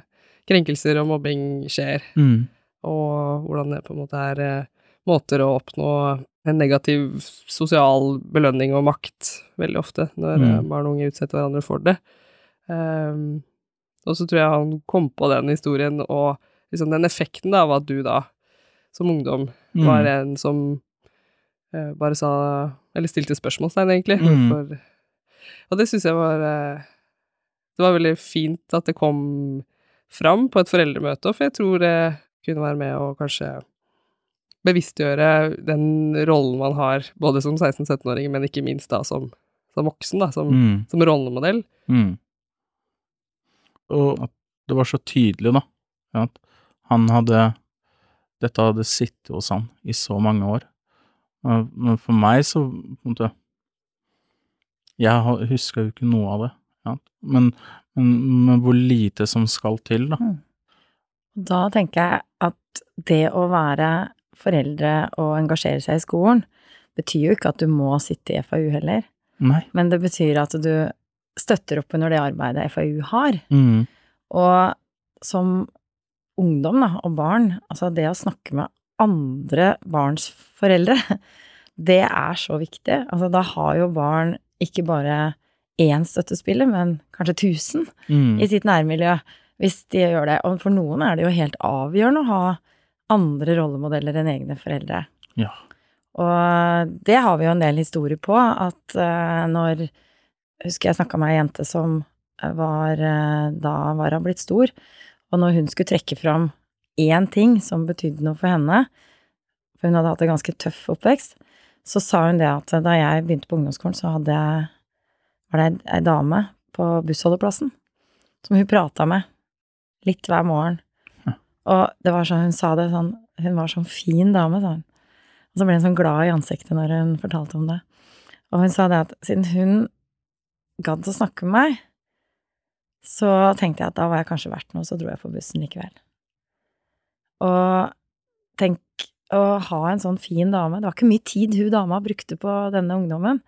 krenkelser 0.50 1.00
og 1.02 1.10
mobbing 1.14 1.66
skjer, 1.72 2.04
Mm. 2.20 2.48
og 2.86 3.46
hvordan 3.48 3.74
det 3.74 3.84
på 3.86 3.94
en 3.96 4.02
måte 4.04 4.22
er 4.34 4.42
eh, 4.46 4.66
måter 5.10 5.42
å 5.46 5.56
oppnå 5.58 5.90
en 6.46 6.58
negativ 6.62 7.18
sosial 7.50 8.20
belønning 8.22 8.74
og 8.78 8.84
makt 8.86 9.32
veldig 9.58 9.80
ofte 9.82 10.10
når 10.16 10.36
eh, 10.36 10.60
Mm. 10.62 10.70
barn 10.70 10.86
og 10.88 10.96
unge 10.96 11.08
utsetter 11.12 11.40
hverandre 11.40 11.64
for 11.66 11.80
det. 11.80 11.98
Um, 12.70 13.44
og 14.06 14.16
så 14.18 14.26
tror 14.28 14.40
jeg 14.40 14.50
han 14.54 14.72
kom 14.88 15.10
på 15.10 15.30
den 15.32 15.50
historien 15.50 16.02
og 16.06 16.38
liksom 16.72 16.90
den 16.92 17.06
effekten 17.06 17.52
da, 17.54 17.64
av 17.66 17.72
at 17.80 17.86
du 17.86 18.02
da, 18.06 18.24
som 18.94 19.10
ungdom, 19.10 19.50
Mm. 19.76 19.86
var 19.86 20.06
en 20.08 20.36
som 20.38 20.82
uh, 21.74 21.94
bare 21.94 22.16
sa 22.16 22.72
Eller 22.96 23.08
stilte 23.12 23.36
spørsmålstegn, 23.36 23.90
egentlig. 23.92 24.22
Mm. 24.22 24.50
For, 24.50 24.78
Og 25.72 25.78
det 25.78 25.88
syns 25.90 26.06
jeg 26.06 26.16
var 26.16 26.40
uh, 26.40 26.82
Det 27.78 27.84
var 27.84 27.92
veldig 27.98 28.18
fint 28.18 28.74
at 28.74 28.86
det 28.86 28.96
kom 28.96 29.64
fram 30.10 30.48
på 30.50 30.60
et 30.62 30.70
foreldremøte, 30.70 31.34
for 31.34 31.44
jeg 31.44 31.54
tror 31.58 31.80
det 31.80 32.18
kunne 32.46 32.62
være 32.62 32.78
med 32.78 32.94
å 32.96 33.16
kanskje 33.18 33.50
bevisstgjøre 34.66 35.30
den 35.66 36.16
rollen 36.28 36.60
man 36.62 36.74
har, 36.78 37.06
både 37.22 37.42
som 37.46 37.58
16-17-åring, 37.58 38.30
men 38.34 38.48
ikke 38.48 38.64
minst 38.66 38.90
da 38.92 39.04
som, 39.08 39.30
som 39.76 39.88
voksen, 39.90 40.22
da, 40.24 40.32
som, 40.34 40.50
Mm. 40.52 40.86
som 40.90 41.04
rollemodell. 41.06 41.64
Mm. 41.92 42.16
Og 43.94 44.24
at 44.26 44.32
det 44.68 44.78
var 44.80 44.88
så 44.90 44.98
tydelig, 45.06 45.54
da, 45.54 45.62
at 46.26 46.42
han 46.90 47.10
hadde 47.14 47.54
Dette 48.44 48.62
hadde 48.62 48.84
sittet 48.84 49.32
hos 49.32 49.48
han 49.50 49.70
i 49.88 49.94
så 49.96 50.18
mange 50.22 50.44
år. 50.44 50.66
Men 51.46 51.96
for 51.98 52.14
meg 52.14 52.44
så 52.46 52.66
Jeg 55.00 55.48
husker 55.50 55.86
jo 55.86 55.92
ikke 55.94 56.10
noe 56.10 56.34
av 56.34 56.44
det. 56.44 56.50
Ja. 56.86 56.96
Men, 57.22 57.48
men, 57.96 58.12
men 58.46 58.62
hvor 58.64 58.76
lite 58.76 59.26
som 59.28 59.48
skal 59.50 59.80
til, 59.88 60.10
da. 60.12 60.20
Da 61.36 61.62
tenker 61.74 62.00
jeg 62.02 62.22
at 62.48 62.84
det 63.08 63.24
å 63.36 63.48
være 63.52 63.90
foreldre 64.40 64.94
å 65.22 65.32
engasjere 65.38 65.82
seg 65.84 66.00
i 66.00 66.04
skolen, 66.04 66.44
betyr 66.96 67.26
jo 67.30 67.36
ikke 67.36 67.52
at 67.52 67.60
du 67.64 67.68
må 67.72 67.96
sitte 68.04 68.36
i 68.38 68.44
FAU 68.46 68.70
heller, 68.74 69.04
Nei. 69.44 69.62
men 69.76 69.90
det 69.92 70.00
betyr 70.04 70.38
at 70.40 70.56
du 70.64 70.72
støtter 71.40 71.82
opp 71.82 71.94
under 71.98 72.14
det 72.14 72.22
arbeidet 72.22 72.70
FAU 72.72 73.02
har. 73.12 73.40
Mm. 73.52 73.84
Og 74.36 75.26
som 75.26 75.56
ungdom 76.40 76.80
da, 76.84 76.90
og 77.04 77.16
barn, 77.18 77.50
altså 77.72 77.90
det 77.96 78.08
å 78.10 78.16
snakke 78.16 78.56
med 78.56 78.72
andre 79.04 79.74
barns 79.84 80.30
foreldre, 80.60 80.96
det 81.90 82.04
er 82.08 82.40
så 82.40 82.60
viktig. 82.62 83.02
Altså 83.12 83.28
da 83.32 83.42
har 83.56 83.76
jo 83.82 83.90
barn 83.96 84.38
ikke 84.64 84.86
bare 84.88 85.34
én 85.82 86.06
støttespiller, 86.08 86.70
men 86.72 87.00
kanskje 87.16 87.36
tusen 87.42 87.90
Mm. 88.08 88.38
i 88.40 88.48
sitt 88.48 88.64
nærmiljø, 88.64 89.18
hvis 89.60 89.82
de 89.92 90.04
gjør 90.06 90.28
det. 90.30 90.38
Og 90.48 90.62
for 90.62 90.72
noen 90.72 91.02
er 91.04 91.16
det 91.18 91.26
jo 91.26 91.34
helt 91.36 91.56
avgjørende 91.60 92.22
å 92.24 92.30
ha 92.30 92.58
andre 93.12 93.56
rollemodeller 93.60 94.18
enn 94.22 94.32
egne 94.32 94.58
foreldre. 94.60 95.06
Ja. 95.40 95.52
Og 96.16 96.92
det 97.06 97.20
har 97.22 97.38
vi 97.38 97.48
jo 97.48 97.54
en 97.54 97.64
del 97.64 97.82
historier 97.82 98.20
på, 98.22 98.36
at 98.38 98.96
eh, 98.96 99.46
når 99.52 99.88
Husker 100.64 100.88
jeg 100.88 100.96
snakka 100.96 101.18
med 101.20 101.34
ei 101.34 101.36
jente 101.36 101.66
som 101.68 101.98
var 102.56 103.02
eh, 103.04 103.48
Da 103.60 103.74
var 104.00 104.16
hun 104.16 104.24
blitt 104.24 104.40
stor, 104.40 104.72
og 105.32 105.42
når 105.42 105.58
hun 105.58 105.68
skulle 105.68 105.92
trekke 105.92 106.16
fram 106.16 106.48
én 106.96 107.28
ting 107.28 107.58
som 107.62 107.84
betydde 107.90 108.24
noe 108.24 108.40
for 108.40 108.48
henne, 108.54 108.86
for 109.76 109.90
hun 109.90 109.98
hadde 110.00 110.14
hatt 110.14 110.24
en 110.24 110.32
ganske 110.32 110.56
tøff 110.64 110.86
oppvekst, 110.94 111.36
så 111.86 112.02
sa 112.02 112.24
hun 112.30 112.40
det 112.40 112.48
at 112.48 112.72
da 112.86 112.96
jeg 112.96 113.26
begynte 113.26 113.50
på 113.52 113.60
ungdomsskolen, 113.60 113.98
så 113.98 114.16
hadde 114.16 114.38
jeg 114.38 114.64
var 115.52 115.62
det 115.62 115.84
ei 115.92 116.02
dame 116.06 116.40
på 116.76 116.88
bussholdeplassen 117.06 117.74
som 118.48 118.56
hun 118.56 118.68
prata 118.68 119.06
med 119.10 119.28
litt 120.08 120.28
hver 120.30 120.46
morgen. 120.48 120.80
Og 121.66 121.90
det 122.06 122.14
var 122.14 122.28
sånn, 122.30 122.44
hun 122.48 122.54
sa 122.56 122.76
det 122.78 122.92
sånn 122.92 123.16
Hun 123.42 123.56
var 123.58 123.68
sånn 123.68 123.88
fin 123.90 124.32
dame, 124.32 124.62
sa 124.62 124.70
hun. 124.78 124.84
Og 125.56 125.60
så 125.60 125.66
ble 125.68 125.74
hun 125.76 125.82
sånn 125.84 125.96
glad 125.98 126.28
i 126.28 126.32
ansiktet 126.32 126.72
når 126.72 126.94
hun 126.94 127.18
fortalte 127.20 127.58
om 127.60 127.66
det. 127.68 127.82
Og 128.54 128.62
hun 128.62 128.70
sa 128.72 128.86
det 128.88 129.00
at 129.02 129.14
siden 129.28 129.44
hun 129.52 129.74
gadd 130.86 131.04
å 131.04 131.16
snakke 131.16 131.44
med 131.44 131.52
meg, 131.58 131.78
så 133.04 133.54
tenkte 133.60 133.84
jeg 133.84 133.92
at 133.92 133.98
da 134.00 134.08
var 134.08 134.22
jeg 134.22 134.30
kanskje 134.32 134.52
verdt 134.54 134.72
noe, 134.74 134.88
så 134.88 134.96
dro 134.98 135.10
jeg 135.12 135.20
på 135.20 135.32
bussen 135.34 135.62
likevel. 135.66 135.92
Og 137.44 137.92
tenk 138.60 138.80
å 139.36 139.60
ha 139.68 139.82
en 139.92 140.00
sånn 140.00 140.20
fin 140.22 140.52
dame. 140.54 140.80
Det 140.80 140.88
var 140.88 140.96
ikke 140.96 141.10
mye 141.12 141.24
tid 141.28 141.56
hun 141.60 141.72
dama 141.74 142.00
brukte 142.04 142.38
på 142.40 142.56
denne 142.76 142.96
ungdommen, 143.02 143.42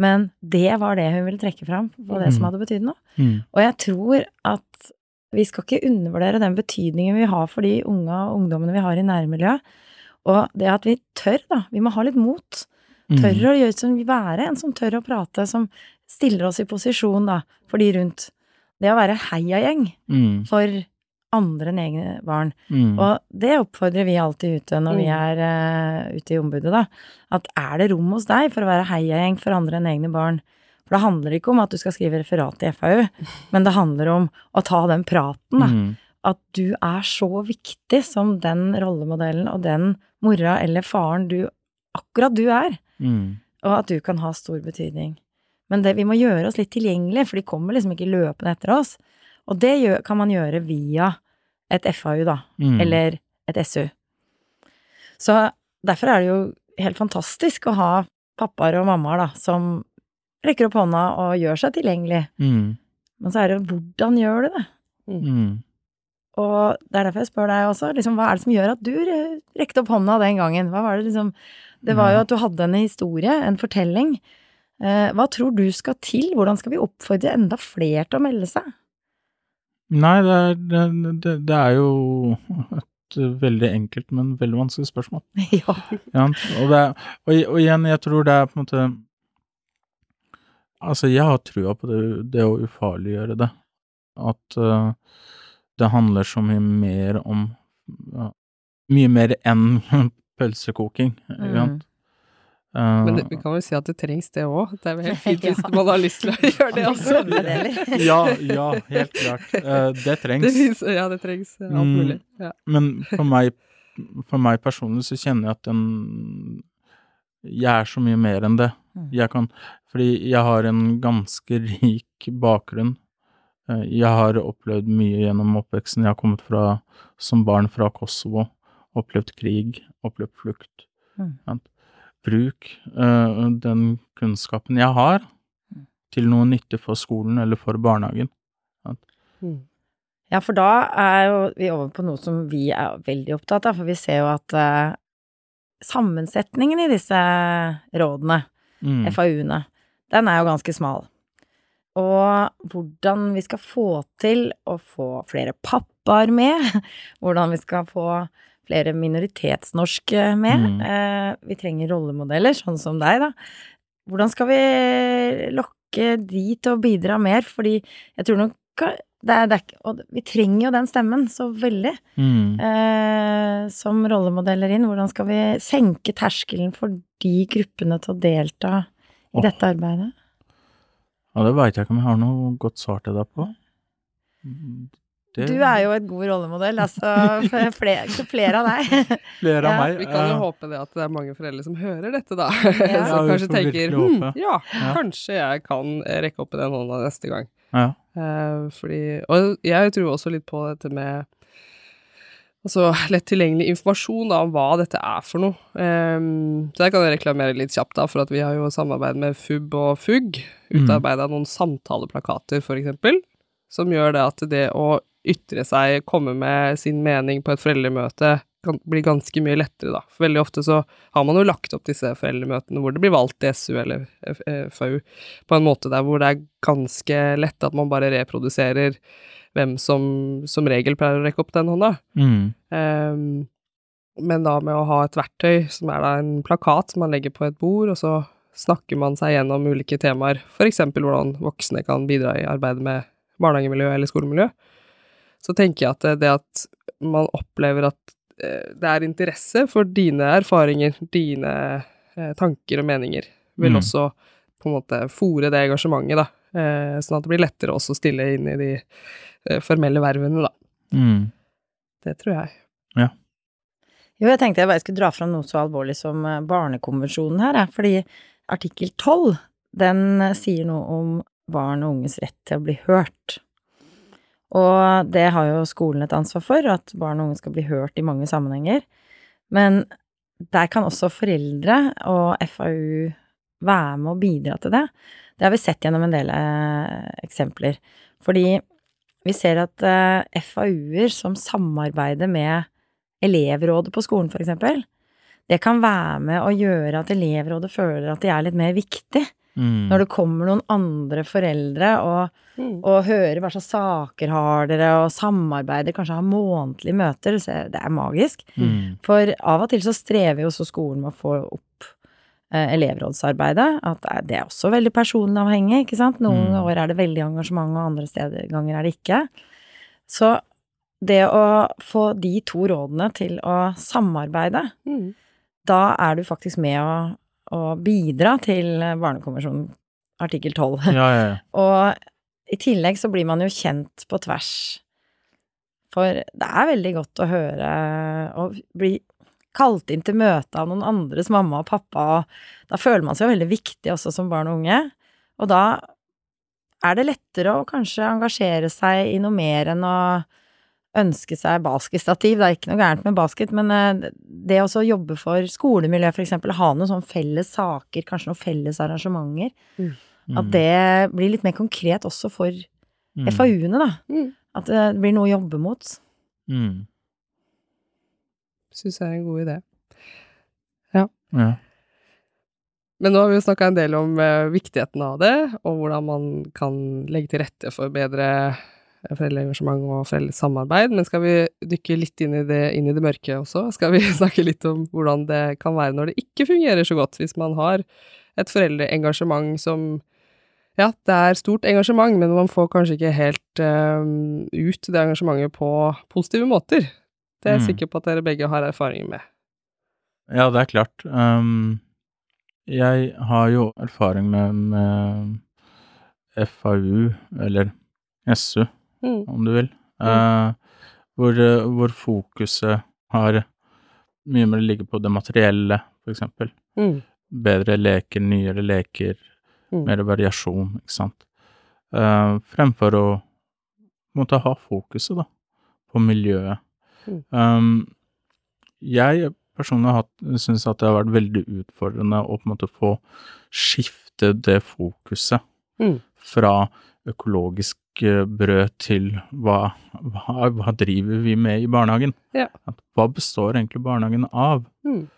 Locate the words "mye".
96.44-96.60, 98.92-99.08, 118.00-118.16, 124.88-125.20, 219.42-219.58, 414.26-414.46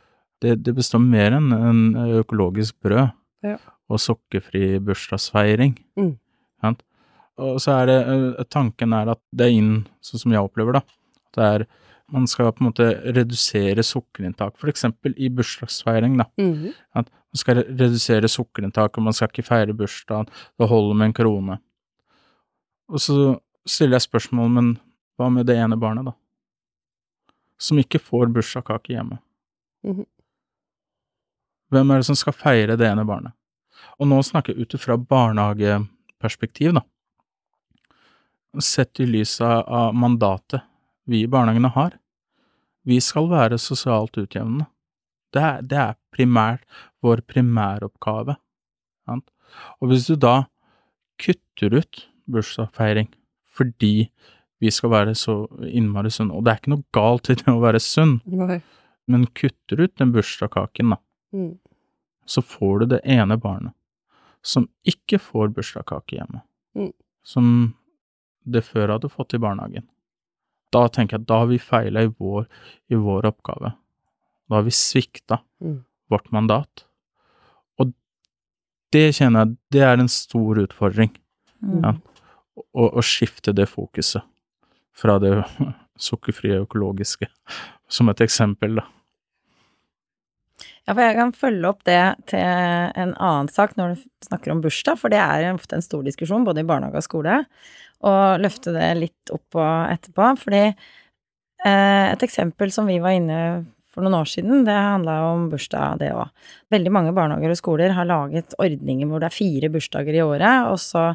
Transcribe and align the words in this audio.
Det, 0.41 0.55
det 0.65 0.75
består 0.79 1.03
mer 1.05 1.37
enn 1.37 1.53
en 1.53 1.83
økologisk 2.23 2.77
brød 2.83 3.11
Ja. 3.45 3.59
og 3.91 4.01
sukkerfri 4.01 4.79
bursdagsfeiring. 4.81 5.77
Mm. 6.01 6.15
Og 7.37 7.57
så 7.61 7.73
er 7.83 7.87
det 7.91 7.97
eh, 8.09 8.45
Tanken 8.49 8.93
er 8.95 9.09
at 9.11 9.21
det 9.35 9.49
er 9.51 9.57
inn, 9.59 9.73
sånn 10.01 10.21
som 10.23 10.33
jeg 10.33 10.41
opplever 10.47 10.79
det, 10.79 10.85
det 11.35 11.45
er 11.45 11.67
man 12.13 12.27
skal 12.29 12.53
på 12.53 12.63
en 12.63 12.69
måte 12.69 12.87
redusere 13.17 13.83
sukkerinntak, 13.85 14.59
eksempel 14.69 15.15
i 15.17 15.31
bursdagsfeiring, 15.33 16.19
da. 16.21 16.27
Mhm. 16.39 16.73
At 16.95 17.11
man 17.11 17.41
skal 17.41 17.63
redusere 17.65 18.29
sukkerinntak, 18.29 18.99
og 18.99 19.03
man 19.03 19.13
skal 19.13 19.29
ikke 19.29 19.47
feire 19.47 19.75
bursdagen, 19.75 20.29
det 20.59 20.69
holder 20.69 20.95
med 20.95 21.07
en 21.07 21.13
krone. 21.13 21.59
Og 22.89 23.01
så 23.01 23.41
stiller 23.67 23.97
jeg 23.97 24.09
spørsmål, 24.11 24.51
men 24.51 24.79
hva 25.17 25.31
med 25.33 25.47
det 25.47 25.57
ene 25.57 25.79
barnet, 25.81 26.05
da? 26.05 26.13
Som 27.59 27.79
ikke 27.79 27.99
får 27.99 28.33
bursdagskake 28.33 28.93
hjemme. 28.93 29.19
Mhm. 29.83 30.07
Hvem 31.73 31.91
er 31.91 31.97
det 31.97 32.07
som 32.07 32.15
skal 32.15 32.33
feire 32.33 32.77
det 32.77 32.87
ene 32.87 33.05
barnet? 33.05 33.33
Og 33.99 34.07
nå 34.07 34.23
snakker 34.23 34.55
jeg 34.55 34.63
ut 34.63 34.75
ifra 34.75 34.97
barnehageperspektiv, 34.97 36.75
da. 36.75 36.83
Sett 38.61 39.01
i 39.01 39.07
lys 39.07 39.41
av 39.41 39.95
mandatet 39.95 40.63
vi 41.11 41.23
i 41.25 41.31
barnehagene 41.31 41.71
har. 41.75 41.97
Vi 42.85 42.99
skal 43.01 43.29
være 43.31 43.59
sosialt 43.61 44.17
utjevnende. 44.21 44.67
Det 45.35 45.43
er, 45.43 45.63
det 45.67 45.79
er 45.81 45.95
primært 46.15 46.63
vår 47.03 47.23
primæroppgave. 47.29 48.37
Sant? 49.09 49.27
Og 49.81 49.91
hvis 49.91 50.07
du 50.11 50.15
da 50.21 50.45
kutter 51.21 51.79
ut 51.81 52.05
bursdagsfeiring 52.31 53.09
fordi 53.55 54.09
vi 54.63 54.71
skal 54.73 54.91
være 54.91 55.13
så 55.19 55.35
innmari 55.69 56.11
sunne, 56.11 56.35
og 56.35 56.45
det 56.47 56.53
er 56.55 56.61
ikke 56.63 56.73
noe 56.73 56.87
galt 56.97 57.29
i 57.31 57.37
det 57.39 57.53
å 57.53 57.61
være 57.63 57.79
sunn, 57.83 58.17
Nei. 58.27 58.57
men 59.11 59.27
kutter 59.37 59.83
ut 59.85 59.95
den 60.01 60.13
bursdagskaken, 60.15 60.95
da, 60.95 61.01
Mm. 61.35 61.59
så 62.27 62.43
får 62.47 62.79
du 62.81 62.87
det 62.95 63.01
ene 63.05 63.37
barnet 63.43 63.75
som 64.43 64.69
ikke 64.87 65.19
får 65.19 65.49
bursdagskake 65.57 66.15
hjemme. 66.19 66.43
Mm. 66.77 66.93
Som 67.27 67.47
det 68.47 68.63
før 68.65 68.93
hadde 68.95 69.09
fått 69.11 69.35
i 69.35 69.41
barnehagen. 69.43 69.87
Da 70.75 70.85
tenker 70.91 71.17
jeg 71.19 71.23
at 71.25 71.29
da 71.31 71.39
har 71.43 71.51
vi 71.53 71.59
feila 71.63 72.03
i 72.07 72.11
vår, 72.11 72.47
i 72.91 72.99
vår 72.99 73.29
oppgave. 73.31 73.71
Da 74.51 74.59
har 74.59 74.65
vi 74.67 74.75
svikta 74.75 75.41
Mm. 75.63 75.79
vårt 76.11 76.27
mandat. 76.35 76.85
Og 77.81 77.93
det 78.93 79.07
kjenner 79.17 79.45
jeg, 79.47 79.57
det 79.73 79.83
er 79.87 80.03
en 80.03 80.11
stor 80.13 80.59
utfordring. 80.61 81.15
Mm. 81.63 81.79
Ja. 81.85 81.93
Å, 82.75 82.89
å 82.99 83.03
skifte 83.03 83.55
det 83.57 83.69
fokuset 83.71 84.23
fra 84.95 85.17
det 85.23 85.33
sukkerfrie 86.09 86.61
økologiske, 86.67 87.27
som 87.89 88.11
et 88.13 88.21
eksempel, 88.27 88.77
da. 88.83 88.85
Ja, 90.85 90.93
for 90.93 91.01
jeg 91.01 91.17
kan 91.17 91.31
følge 91.33 91.69
opp 91.71 91.85
det 91.89 92.01
til 92.29 92.43
en 92.45 93.15
annen 93.17 93.49
sak 93.49 93.73
når 93.79 93.95
du 93.95 94.03
snakker 94.27 94.53
om 94.53 94.61
bursdag, 94.65 94.99
for 95.01 95.13
det 95.13 95.21
er 95.23 95.47
ofte 95.55 95.79
en 95.79 95.85
stor 95.85 96.03
diskusjon 96.05 96.45
både 96.45 96.61
i 96.61 96.69
barnehage 96.69 97.01
og 97.01 97.07
skole, 97.07 97.39
og 98.05 98.43
løfte 98.45 98.75
det 98.75 98.91
litt 98.99 99.33
opp 99.33 99.57
og 99.57 99.95
etterpå, 99.95 100.27
fordi 100.43 100.65
eh, 100.67 102.11
et 102.11 102.27
eksempel 102.27 102.75
som 102.75 102.91
vi 102.91 102.99
var 103.01 103.17
inne 103.17 103.39
for 103.95 104.05
noen 104.05 104.19
år 104.19 104.29
siden, 104.29 104.67
det 104.67 104.75
handla 104.75 105.15
om 105.31 105.47
bursdag, 105.53 106.03
det 106.03 106.11
òg. 106.13 106.29
Veldig 106.75 106.93
mange 106.93 107.15
barnehager 107.17 107.55
og 107.55 107.61
skoler 107.63 107.95
har 107.97 108.11
laget 108.11 108.57
ordninger 108.59 109.09
hvor 109.09 109.23
det 109.23 109.31
er 109.31 109.39
fire 109.39 109.71
bursdager 109.73 110.19
i 110.19 110.25
året, 110.27 110.69
og 110.69 110.77
så 110.83 111.13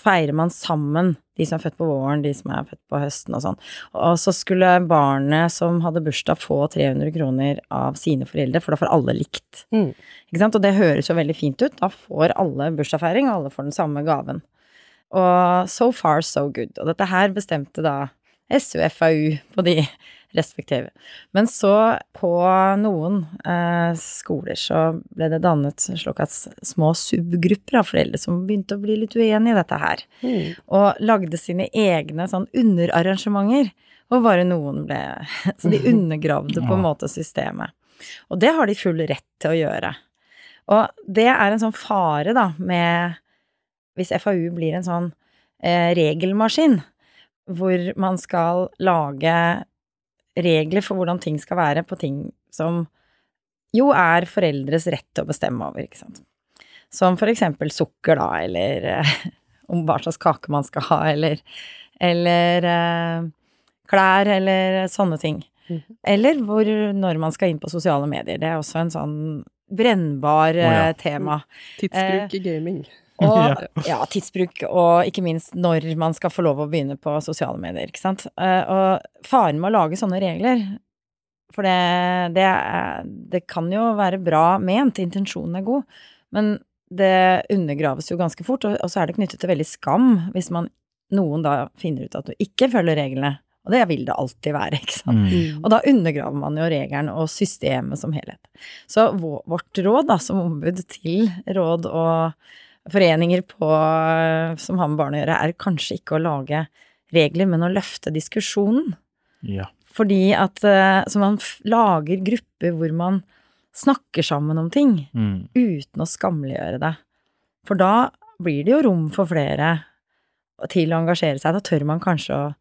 feirer 0.00 0.36
man 0.36 0.52
sammen 0.52 1.14
de 1.36 1.44
som 1.46 1.58
er 1.58 1.66
født 1.66 1.76
på 1.78 1.86
våren, 1.88 2.22
de 2.24 2.32
som 2.34 2.52
er 2.54 2.66
født 2.68 2.82
på 2.90 3.00
høsten 3.00 3.36
og 3.36 3.42
sånn. 3.44 3.58
Og 3.92 4.16
så 4.20 4.32
skulle 4.34 4.70
barnet 4.88 5.52
som 5.52 5.82
hadde 5.84 6.02
bursdag 6.04 6.40
få 6.40 6.62
300 6.72 7.12
kroner 7.14 7.60
av 7.74 7.98
sine 8.00 8.28
foreldre, 8.28 8.62
for 8.64 8.72
da 8.72 8.80
får 8.80 8.92
alle 8.94 9.16
likt. 9.18 9.66
Mm. 9.74 9.90
Ikke 10.30 10.42
sant? 10.42 10.56
Og 10.56 10.64
det 10.64 10.76
høres 10.78 11.10
jo 11.10 11.18
veldig 11.18 11.36
fint 11.36 11.64
ut. 11.64 11.76
Da 11.80 11.90
får 11.92 12.36
alle 12.40 12.70
bursdagsfeiring, 12.78 13.28
og 13.28 13.40
alle 13.40 13.52
får 13.52 13.68
den 13.68 13.76
samme 13.76 14.04
gaven. 14.06 14.40
Og 15.16 15.70
so 15.70 15.90
far, 15.94 16.24
so 16.24 16.48
good. 16.50 16.72
Og 16.80 16.88
dette 16.90 17.10
her 17.12 17.34
bestemte 17.36 17.84
da 17.84 17.96
SUFAU 18.50 19.38
på 19.54 19.62
de 19.66 19.80
respektive. 20.36 20.90
Men 21.32 21.46
så, 21.48 21.98
på 22.12 22.30
noen 22.82 23.22
eh, 23.46 23.94
skoler, 23.96 24.58
så 24.60 24.80
ble 25.16 25.28
det 25.32 25.38
dannet 25.44 25.80
såkalt 25.96 26.34
små 26.66 26.90
subgrupper 26.98 27.78
av 27.80 27.88
foreldre 27.88 28.20
som 28.20 28.42
begynte 28.46 28.76
å 28.76 28.82
bli 28.82 28.98
litt 29.00 29.16
uenige 29.16 29.54
i 29.54 29.58
dette 29.60 29.78
her 29.80 30.02
Mm. 30.22 30.54
og 30.66 31.00
lagde 31.00 31.38
sine 31.40 31.68
egne 31.72 32.26
sånn 32.28 32.46
underarrangementer, 32.56 33.70
og 34.12 34.22
bare 34.22 34.44
noen 34.46 34.84
ble 34.86 35.00
Så 35.60 35.70
de 35.72 35.80
undergravde 35.92 36.60
på 36.62 36.74
en 36.76 36.84
måte 36.84 37.08
systemet. 37.10 37.72
Og 38.28 38.38
det 38.42 38.52
har 38.54 38.68
de 38.68 38.74
full 38.76 39.00
rett 39.08 39.24
til 39.40 39.54
å 39.54 39.56
gjøre. 39.56 39.94
Og 40.68 41.06
det 41.08 41.28
er 41.32 41.52
en 41.54 41.62
sånn 41.62 41.74
fare, 41.76 42.34
da, 42.36 42.50
med 42.58 43.16
Hvis 43.96 44.12
FAU 44.20 44.50
blir 44.52 44.74
en 44.76 44.84
sånn 44.84 45.06
eh, 45.64 45.94
regelmaskin, 45.96 46.82
hvor 47.46 47.92
man 48.00 48.18
skal 48.18 48.68
lage 48.82 49.36
regler 50.36 50.84
for 50.84 50.98
hvordan 50.98 51.20
ting 51.22 51.38
skal 51.40 51.60
være 51.60 51.84
på 51.86 51.98
ting 52.00 52.20
som 52.52 52.84
jo 53.76 53.90
er 53.92 54.26
foreldres 54.30 54.86
rett 54.92 55.06
til 55.14 55.24
å 55.24 55.30
bestemme 55.30 55.68
over, 55.68 55.84
ikke 55.84 56.00
sant. 56.00 56.22
Som 56.92 57.18
for 57.20 57.30
eksempel 57.30 57.72
sukker, 57.74 58.18
da, 58.20 58.28
eller 58.46 58.86
eh, 58.96 59.16
om 59.72 59.84
hva 59.88 59.98
slags 60.02 60.20
kake 60.22 60.52
man 60.52 60.64
skal 60.66 60.86
ha, 60.90 61.00
eller, 61.12 61.42
eller 62.00 62.68
eh, 62.70 63.26
klær, 63.90 64.30
eller 64.38 64.86
sånne 64.92 65.20
ting. 65.22 65.42
Mhm. 65.68 65.98
Eller 66.14 66.40
hvor, 66.46 66.68
når 66.94 67.20
man 67.20 67.34
skal 67.34 67.52
inn 67.52 67.60
på 67.62 67.70
sosiale 67.72 68.06
medier. 68.10 68.38
Det 68.38 68.48
er 68.48 68.60
også 68.60 68.84
en 68.84 68.94
sånn 68.94 69.16
brennbar 69.66 70.54
oh, 70.54 70.62
ja. 70.62 70.86
eh, 70.86 70.94
tema. 71.00 71.40
Tidsbruk 71.80 72.38
i 72.38 72.42
gaming. 72.44 72.84
Og 73.24 73.86
ja, 73.88 74.00
tidsbruk, 74.12 74.66
og 74.68 75.08
ikke 75.08 75.22
minst 75.24 75.54
når 75.56 75.86
man 75.96 76.12
skal 76.16 76.32
få 76.32 76.44
lov 76.44 76.58
å 76.60 76.66
begynne 76.68 76.98
på 77.00 77.14
sosiale 77.24 77.56
medier, 77.62 77.88
ikke 77.88 78.02
sant. 78.02 78.26
Eh, 78.36 78.62
Og 78.68 79.24
faren 79.24 79.60
med 79.62 79.70
å 79.70 79.76
lage 79.78 79.96
sånne 79.96 80.20
regler, 80.20 80.66
for 81.56 81.64
det, 81.64 82.34
det, 82.36 82.48
det 83.32 83.46
kan 83.48 83.70
jo 83.72 83.94
være 83.96 84.20
bra 84.20 84.58
ment, 84.60 85.00
intensjonen 85.00 85.56
er 85.56 85.64
god, 85.64 85.86
men 86.36 86.58
det 86.92 87.46
undergraves 87.50 88.10
jo 88.12 88.18
ganske 88.20 88.44
fort, 88.46 88.66
og, 88.68 88.76
og 88.84 88.92
så 88.92 89.00
er 89.00 89.08
det 89.08 89.16
knyttet 89.16 89.40
til 89.42 89.50
veldig 89.50 89.66
skam 89.66 90.10
hvis 90.34 90.52
man, 90.54 90.68
noen 91.16 91.42
da 91.42 91.70
finner 91.80 92.06
ut 92.06 92.18
at 92.18 92.28
du 92.28 92.36
ikke 92.42 92.68
følger 92.72 92.98
reglene. 93.00 93.38
Og 93.66 93.72
det 93.74 93.80
vil 93.90 94.04
det 94.06 94.14
alltid 94.14 94.54
være, 94.54 94.78
ikke 94.78 94.94
sant. 94.94 95.24
Mm. 95.26 95.64
Og 95.64 95.72
da 95.72 95.80
undergraver 95.90 96.38
man 96.38 96.58
jo 96.60 96.68
regelen 96.70 97.08
og 97.10 97.26
systemet 97.32 97.98
som 97.98 98.12
helhet. 98.14 98.38
Så 98.86 99.08
vårt 99.18 99.80
råd 99.82 100.06
da, 100.06 100.20
som 100.22 100.38
ombud 100.44 100.84
til 100.92 101.26
råd 101.50 101.88
og 101.90 102.52
foreninger 102.92 103.42
på, 103.48 103.68
som 104.58 104.78
har 104.78 104.88
med 104.92 104.98
barn 105.00 105.16
å 105.16 105.20
gjøre, 105.22 105.38
er 105.42 105.52
kanskje 105.58 105.98
ikke 106.00 106.16
å 106.18 106.22
lage 106.22 106.66
regler, 107.14 107.46
men 107.50 107.64
å 107.66 107.70
løfte 107.72 108.12
diskusjonen. 108.14 108.94
Ja. 109.46 109.68
Fordi 109.96 110.34
at 110.36 110.62
eh, 110.66 111.02
Så 111.08 111.18
man 111.22 111.38
lager 111.64 112.20
grupper 112.24 112.74
hvor 112.76 112.92
man 112.92 113.22
snakker 113.76 114.24
sammen 114.24 114.58
om 114.58 114.70
ting 114.70 115.08
Mm. 115.14 115.48
uten 115.54 116.00
å 116.02 116.06
skamliggjøre 116.08 116.80
det. 116.80 116.94
For 117.66 117.74
da 117.76 118.10
blir 118.40 118.64
det 118.64 118.72
jo 118.72 118.82
rom 118.88 119.10
for 119.10 119.26
flere 119.26 119.84
til 120.68 120.92
å 120.92 121.00
engasjere 121.02 121.38
seg. 121.40 121.52
Da 121.56 121.60
tør 121.60 121.84
man 121.84 122.00
kanskje 122.00 122.34
å 122.34 122.54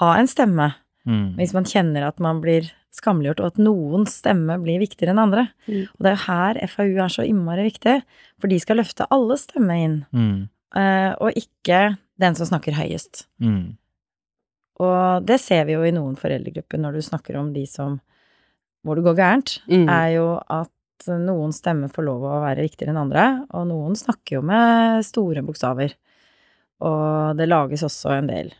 ha 0.00 0.14
en 0.18 0.26
stemme. 0.28 0.74
Mm. 1.06 1.36
Hvis 1.36 1.54
man 1.54 1.64
kjenner 1.64 2.06
at 2.08 2.20
man 2.20 2.40
blir 2.40 2.70
skamliggjort, 2.94 3.40
og 3.42 3.46
at 3.52 3.58
noen 3.62 4.06
stemme 4.10 4.56
blir 4.62 4.78
viktigere 4.82 5.10
enn 5.14 5.22
andre. 5.26 5.48
Mm. 5.66 5.86
Og 5.90 6.02
det 6.04 6.10
er 6.12 6.16
jo 6.16 6.24
her 6.28 6.60
FAU 6.70 6.92
er 7.04 7.12
så 7.12 7.24
innmari 7.26 7.66
viktig, 7.68 7.96
for 8.40 8.48
de 8.52 8.58
skal 8.62 8.78
løfte 8.80 9.08
alle 9.14 9.36
stemme 9.40 9.78
inn, 9.84 9.96
Mm. 10.14 10.48
eh, 10.76 11.12
og 11.20 11.32
ikke 11.38 11.96
den 12.20 12.34
som 12.38 12.46
snakker 12.46 12.72
høyest. 12.78 13.26
Mm. 13.42 13.76
Og 14.80 15.26
det 15.26 15.40
ser 15.40 15.64
vi 15.66 15.74
jo 15.76 15.82
i 15.86 15.92
noen 15.94 16.16
foreldregrupper 16.18 16.80
når 16.82 16.92
du 16.98 17.02
snakker 17.06 17.36
om 17.38 17.52
de 17.54 17.66
som 17.66 18.00
hvor 18.84 18.96
det 18.98 19.04
går 19.06 19.16
gærent, 19.16 19.58
Mm. 19.68 19.88
er 19.88 20.08
jo 20.14 20.40
at 20.50 20.70
noen 21.08 21.52
stemmer 21.52 21.88
får 21.90 22.04
lov 22.04 22.22
å 22.22 22.42
være 22.44 22.62
viktigere 22.68 22.90
enn 22.92 23.00
andre, 23.00 23.46
og 23.52 23.66
noen 23.68 23.94
snakker 23.96 24.36
jo 24.38 24.42
med 24.42 25.04
store 25.04 25.42
bokstaver. 25.42 25.94
Og 26.80 27.36
det 27.36 27.48
lages 27.48 27.82
også 27.82 28.18
en 28.18 28.26
del 28.28 28.52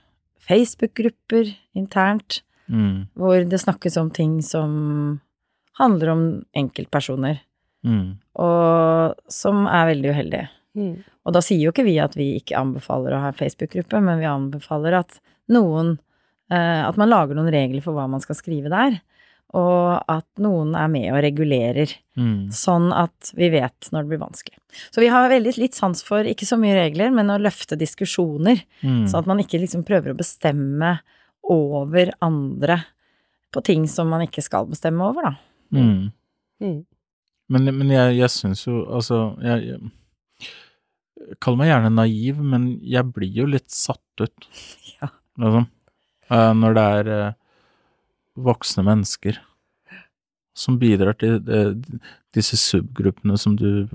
Facebook-grupper 0.48 1.54
internt, 1.76 2.40
Mm. 2.70 3.06
hvor 3.16 3.44
det 3.48 3.60
snakkes 3.60 3.96
om 4.00 4.10
ting 4.10 4.40
som 4.42 5.20
handler 5.78 6.08
om 6.08 6.22
enkeltpersoner, 6.56 7.40
Mm. 7.84 8.16
og 8.40 9.14
som 9.28 9.66
er 9.66 9.90
veldig 9.92 10.10
uheldige. 10.14 10.48
Mm. 10.76 11.04
Og 11.26 11.32
da 11.36 11.40
sier 11.44 11.60
jo 11.60 11.72
ikke 11.72 11.84
vi 11.84 11.98
at 12.00 12.14
vi 12.16 12.40
ikke 12.40 12.56
anbefaler 12.58 13.12
å 13.12 13.20
ha 13.20 13.32
Facebook-gruppe, 13.36 14.00
men 14.02 14.18
vi 14.18 14.24
anbefaler 14.30 14.96
at 15.00 15.20
noen 15.52 15.98
eh, 16.50 16.84
At 16.86 16.96
man 17.00 17.08
lager 17.08 17.34
noen 17.34 17.50
regler 17.50 17.80
for 17.82 17.94
hva 17.96 18.08
man 18.08 18.20
skal 18.20 18.36
skrive 18.36 18.68
der, 18.68 18.98
og 19.54 20.02
at 20.12 20.26
noen 20.38 20.74
er 20.76 20.88
med 20.88 21.06
og 21.12 21.22
regulerer, 21.24 21.88
Mm. 22.16 22.48
sånn 22.52 22.92
at 22.94 23.32
vi 23.34 23.48
vet 23.50 23.88
når 23.92 24.02
det 24.02 24.08
blir 24.08 24.20
vanskelig. 24.28 24.58
Så 24.92 25.00
vi 25.00 25.08
har 25.08 25.28
veldig 25.30 25.56
litt 25.58 25.74
sans 25.74 26.02
for 26.02 26.22
ikke 26.22 26.44
så 26.46 26.58
mye 26.60 26.74
regler, 26.76 27.10
men 27.10 27.26
å 27.32 27.40
løfte 27.40 27.76
diskusjoner, 27.78 28.62
Mm. 28.82 29.06
sånn 29.08 29.18
at 29.20 29.26
man 29.26 29.38
ikke 29.38 29.58
liksom 29.60 29.84
prøver 29.84 30.12
å 30.12 30.16
bestemme 30.16 31.00
over 31.50 32.12
andre 32.24 32.78
på 33.54 33.62
ting 33.64 33.84
som 33.90 34.08
man 34.10 34.24
ikke 34.26 34.42
skal 34.42 34.66
bestemme 34.70 35.04
over, 35.06 35.28
da. 35.30 35.34
Mm. 35.74 36.10
Mm. 36.62 36.80
Men, 37.54 37.70
men 37.76 37.90
jeg, 37.92 38.16
jeg 38.20 38.30
syns 38.30 38.60
jo 38.64 38.84
Altså, 38.86 39.16
jeg, 39.42 39.74
jeg 39.74 40.50
Kall 41.42 41.56
meg 41.58 41.70
gjerne 41.70 41.90
naiv, 41.92 42.38
men 42.44 42.66
jeg 42.84 43.08
blir 43.14 43.32
jo 43.42 43.46
litt 43.48 43.70
satt 43.72 44.20
ut, 44.22 44.46
Ja. 45.00 45.08
liksom. 45.40 45.66
Eh, 46.30 46.52
når 46.58 46.76
det 46.76 46.84
er 46.98 47.10
eh, 47.14 47.34
voksne 48.44 48.84
mennesker 48.86 49.38
som 50.54 50.76
bidrar 50.78 51.16
til 51.18 51.38
eh, 51.50 51.72
disse 52.36 52.58
subgruppene 52.60 53.38
som 53.40 53.56
du 53.58 53.86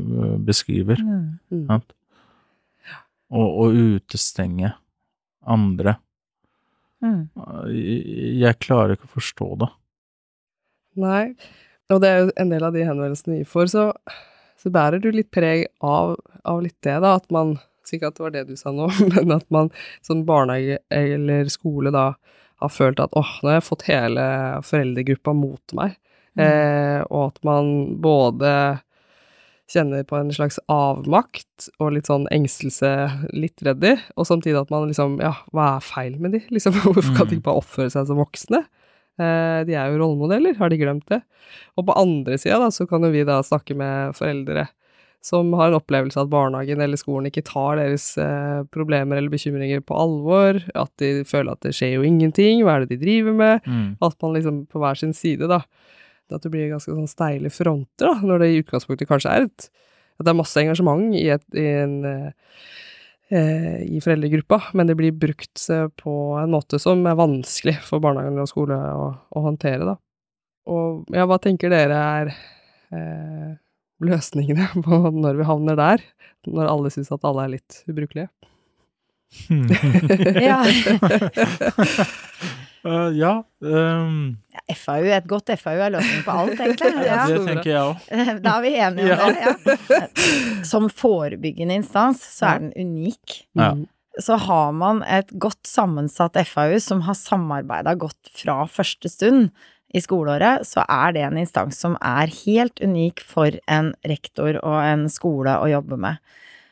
beskriver. 0.46 1.00
Mm. 1.00 1.64
Sant? 1.70 1.94
Og, 3.30 3.48
og 3.48 3.78
utestenge 3.78 4.74
andre. 5.46 5.98
Mm. 7.06 7.22
Jeg, 7.72 8.02
jeg 8.42 8.60
klarer 8.66 8.96
ikke 8.96 9.10
å 9.10 9.16
forstå 9.18 9.50
det. 9.64 9.70
Nei. 11.00 11.24
Og 11.90 12.02
det 12.04 12.10
er 12.10 12.20
jo 12.22 12.34
en 12.42 12.52
del 12.54 12.66
av 12.68 12.76
de 12.76 12.86
henvendelsene 12.86 13.40
vi 13.40 13.48
får, 13.48 13.72
så, 13.72 13.86
så 14.60 14.72
bærer 14.74 15.02
du 15.02 15.10
litt 15.14 15.32
preg 15.34 15.66
av, 15.86 16.18
av 16.46 16.62
litt 16.66 16.78
det, 16.86 17.00
da. 17.06 17.18
At 17.18 17.30
man 17.34 17.58
Sikkert 17.90 18.12
at 18.12 18.18
det 18.20 18.22
var 18.22 18.34
det 18.36 18.42
du 18.52 18.58
sa 18.60 18.70
nå, 18.70 18.86
men 19.16 19.32
at 19.34 19.48
man 19.50 19.72
som 20.06 20.20
barnehage 20.28 20.76
eller 20.94 21.48
skole 21.50 21.90
da 21.96 22.12
har 22.62 22.70
følt 22.70 23.00
at 23.02 23.16
åh, 23.18 23.32
nå 23.42 23.50
har 23.50 23.56
jeg 23.56 23.66
fått 23.66 23.88
hele 23.88 24.26
foreldregruppa 24.68 25.34
mot 25.34 25.74
meg. 25.74 25.96
Eh, 26.40 27.00
og 27.08 27.32
at 27.32 27.40
man 27.48 27.72
både 28.04 28.52
kjenner 29.70 30.02
på 30.10 30.18
en 30.18 30.32
slags 30.34 30.58
avmakt 30.72 31.70
og 31.80 31.92
litt 31.94 32.10
sånn 32.10 32.26
engstelse, 32.34 32.90
litt 33.38 33.62
redder, 33.66 34.02
og 34.18 34.26
samtidig 34.26 34.58
at 34.64 34.72
man 34.74 34.88
liksom 34.90 35.20
Ja, 35.22 35.36
hva 35.54 35.76
er 35.78 35.86
feil 35.86 36.18
med 36.22 36.34
de? 36.38 36.42
Liksom, 36.50 36.74
hvorfor 36.84 37.14
kan 37.16 37.30
de 37.30 37.38
ikke 37.38 37.48
bare 37.52 37.62
oppføre 37.62 37.92
seg 37.94 38.08
som 38.10 38.18
voksne? 38.22 38.64
Eh, 39.20 39.62
de 39.68 39.76
er 39.76 39.92
jo 39.92 40.00
rollemodeller, 40.02 40.56
har 40.58 40.72
de 40.72 40.78
glemt 40.80 41.06
det? 41.12 41.22
Og 41.78 41.86
på 41.90 41.96
andre 42.00 42.38
sida, 42.40 42.58
da, 42.64 42.70
så 42.74 42.88
kan 42.90 43.04
jo 43.06 43.12
vi 43.14 43.26
da 43.28 43.42
snakke 43.46 43.76
med 43.78 44.16
foreldre 44.18 44.68
som 45.22 45.50
har 45.60 45.68
en 45.68 45.76
opplevelse 45.82 46.16
av 46.16 46.30
at 46.30 46.32
barnehagen 46.32 46.80
eller 46.80 46.96
skolen 46.96 47.28
ikke 47.28 47.44
tar 47.44 47.76
deres 47.76 48.14
eh, 48.24 48.62
problemer 48.72 49.20
eller 49.20 49.28
bekymringer 49.34 49.82
på 49.84 49.98
alvor, 50.00 50.62
at 50.80 50.92
de 51.04 51.26
føler 51.28 51.52
at 51.58 51.66
det 51.68 51.74
skjer 51.76 51.98
jo 51.98 52.06
ingenting, 52.08 52.62
hva 52.64 52.78
er 52.78 52.86
det 52.86 52.94
de 52.96 53.02
driver 53.04 53.36
med, 53.36 53.66
Mm. 53.68 53.98
at 54.02 54.16
man 54.24 54.38
liksom 54.38 54.62
på 54.72 54.80
hver 54.80 54.96
sin 54.96 55.12
side, 55.14 55.50
da. 55.52 55.60
At 56.36 56.46
det 56.46 56.52
blir 56.54 56.72
ganske 56.72 56.94
sånn 56.94 57.10
steile 57.10 57.52
fronter, 57.54 58.10
da, 58.10 58.16
når 58.26 58.44
det 58.44 58.50
i 58.52 58.60
utgangspunktet 58.64 59.10
kanskje 59.10 59.36
er 59.36 59.48
et 59.48 59.70
At 60.20 60.28
det 60.28 60.34
er 60.34 60.42
masse 60.42 60.60
engasjement 60.62 61.16
i, 61.16 61.28
et, 61.32 61.46
i 61.56 61.66
en 61.80 61.96
eh, 63.30 63.80
i 63.86 64.02
foreldregruppa, 64.04 64.62
men 64.74 64.90
det 64.90 64.98
blir 65.00 65.16
brukt 65.16 65.64
eh, 65.72 65.88
på 66.02 66.14
en 66.42 66.52
måte 66.52 66.80
som 66.82 67.06
er 67.08 67.18
vanskelig 67.20 67.78
for 67.86 68.04
barnehagen 68.04 68.42
og 68.42 68.50
skole 68.52 68.76
å, 68.76 69.10
å 69.16 69.44
håndtere, 69.46 69.88
da. 69.88 69.96
Og 70.70 71.06
ja, 71.16 71.26
hva 71.30 71.40
tenker 71.42 71.72
dere 71.74 71.98
er 71.98 72.34
eh, 72.94 73.54
løsningene 74.06 74.70
på 74.86 75.02
når 75.16 75.40
vi 75.40 75.48
havner 75.50 75.80
der? 75.80 76.06
Når 76.50 76.72
alle 76.72 76.92
syns 76.94 77.12
at 77.16 77.26
alle 77.28 77.48
er 77.48 77.56
litt 77.58 77.82
ubrukelige? 77.90 78.30
Ja. 80.50 80.64
Eh, 82.86 83.10
ja 83.20 83.34
ehm, 83.64 84.38
FAU, 84.76 85.08
et 85.12 85.28
godt 85.28 85.52
FAU 85.60 85.82
er 85.84 85.94
løsningen 85.96 86.26
på 86.26 86.36
alt, 86.42 86.60
egentlig. 86.64 86.92
Ja. 87.10 87.24
det 87.28 87.40
tenker 87.48 87.70
jeg 87.70 87.82
òg. 87.84 88.04
Da 88.46 88.56
er 88.58 88.66
vi 88.66 88.74
enige 88.80 89.18
om 89.18 89.38
det. 89.38 89.78
Ja. 89.90 90.02
Som 90.72 90.90
forebyggende 90.92 91.80
instans 91.82 92.24
så 92.38 92.54
er 92.54 92.64
den 92.64 92.74
unik. 92.78 93.42
Ja. 93.60 93.74
Så 94.20 94.36
har 94.42 94.72
man 94.76 95.02
et 95.08 95.32
godt 95.40 95.68
sammensatt 95.68 96.38
FAU 96.50 96.80
som 96.84 97.04
har 97.08 97.16
samarbeida 97.16 97.94
godt 98.00 98.32
fra 98.36 98.64
første 98.68 99.12
stund 99.12 99.52
i 99.96 100.02
skoleåret, 100.04 100.68
så 100.68 100.84
er 100.86 101.14
det 101.16 101.24
en 101.26 101.40
instans 101.42 101.80
som 101.82 101.96
er 102.06 102.30
helt 102.44 102.82
unik 102.84 103.24
for 103.26 103.56
en 103.72 103.94
rektor 104.06 104.60
og 104.60 104.78
en 104.84 105.08
skole 105.10 105.56
å 105.58 105.70
jobbe 105.72 105.98
med. 105.98 106.20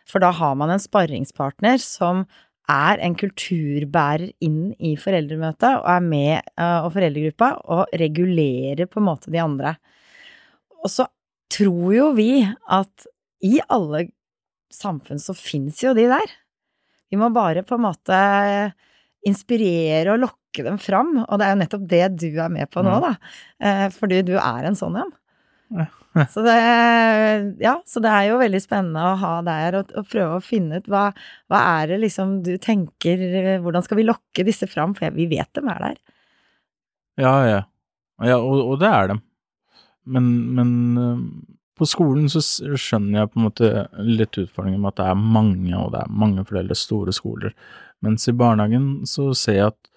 For 0.08 0.24
da 0.24 0.30
har 0.36 0.54
man 0.60 0.72
en 0.72 0.82
sparringspartner 0.82 1.82
som 1.84 2.26
er 2.71 3.01
en 3.03 3.15
kulturbærer 3.17 4.32
inn 4.43 4.73
i 4.84 4.95
foreldremøtet 4.99 5.80
og 5.80 5.88
er 5.91 6.03
med 6.03 6.49
uh, 6.60 6.84
og 6.86 6.91
foreldregruppa 6.95 7.51
og 7.73 7.93
regulerer 8.01 8.89
på 8.91 9.01
en 9.01 9.08
måte 9.08 9.32
de 9.34 9.41
andre. 9.43 9.75
Og 10.84 10.91
så 10.91 11.08
tror 11.53 11.93
jo 11.95 12.10
vi 12.17 12.32
at 12.43 13.08
i 13.47 13.58
alle 13.71 14.08
samfunn 14.73 15.21
så 15.21 15.36
fins 15.38 15.80
jo 15.86 15.93
de 15.95 16.10
der. 16.12 16.34
Vi 17.08 17.19
må 17.19 17.30
bare 17.32 17.63
på 17.63 17.77
en 17.77 17.86
måte 17.86 18.17
inspirere 19.27 20.13
og 20.13 20.25
lokke 20.25 20.65
dem 20.65 20.80
fram, 20.82 21.21
og 21.23 21.39
det 21.39 21.45
er 21.45 21.53
jo 21.53 21.62
nettopp 21.62 21.88
det 21.88 22.03
du 22.19 22.27
er 22.34 22.51
med 22.51 22.67
på 22.71 22.84
nå, 22.84 22.97
da. 23.03 23.15
Uh, 23.63 23.88
Fordi 23.95 24.23
du 24.27 24.36
er 24.39 24.67
en 24.67 24.77
sånn 24.77 24.99
en. 24.99 25.15
Så 26.32 26.41
det, 26.41 26.53
ja, 27.62 27.75
så 27.86 28.01
det 28.01 28.10
er 28.10 28.23
jo 28.30 28.39
veldig 28.41 28.62
spennende 28.63 29.03
å 29.06 29.17
ha 29.21 29.34
der 29.45 29.80
og, 29.82 29.91
og 29.99 30.08
prøve 30.10 30.39
å 30.39 30.43
finne 30.43 30.80
ut 30.80 30.88
hva, 30.89 31.10
hva 31.51 31.60
er 31.77 31.91
det 31.91 31.99
liksom 32.06 32.39
du 32.45 32.56
tenker 32.62 33.21
Hvordan 33.62 33.86
skal 33.86 33.99
vi 33.99 34.08
lokke 34.08 34.45
disse 34.47 34.69
fram? 34.71 34.95
For 34.97 35.13
vi 35.13 35.27
vet 35.30 35.51
dem 35.58 35.69
er 35.69 35.84
der. 35.84 35.99
Ja, 37.21 37.36
ja. 37.45 37.62
ja 38.25 38.39
og, 38.39 38.63
og 38.63 38.82
det 38.82 38.89
er 38.89 39.12
dem. 39.13 39.21
Men, 40.08 40.32
men 40.58 40.71
eh, 41.03 41.21
på 41.77 41.86
skolen 41.89 42.30
så 42.32 42.41
skjønner 42.41 43.21
jeg 43.21 43.32
på 43.32 43.39
en 43.39 43.47
måte 43.49 43.71
litt 44.01 44.38
utfordringen 44.39 44.82
med 44.82 44.95
at 44.95 45.01
det 45.01 45.10
er 45.12 45.25
mange, 45.38 45.73
og 45.77 45.91
det 45.93 46.01
er 46.01 46.19
mange 46.23 46.45
foreldre, 46.47 46.77
store 46.77 47.13
skoler. 47.13 47.53
Mens 48.06 48.25
i 48.30 48.36
barnehagen 48.38 49.03
så 49.10 49.30
ser 49.38 49.60
jeg 49.60 49.73
at 49.73 49.91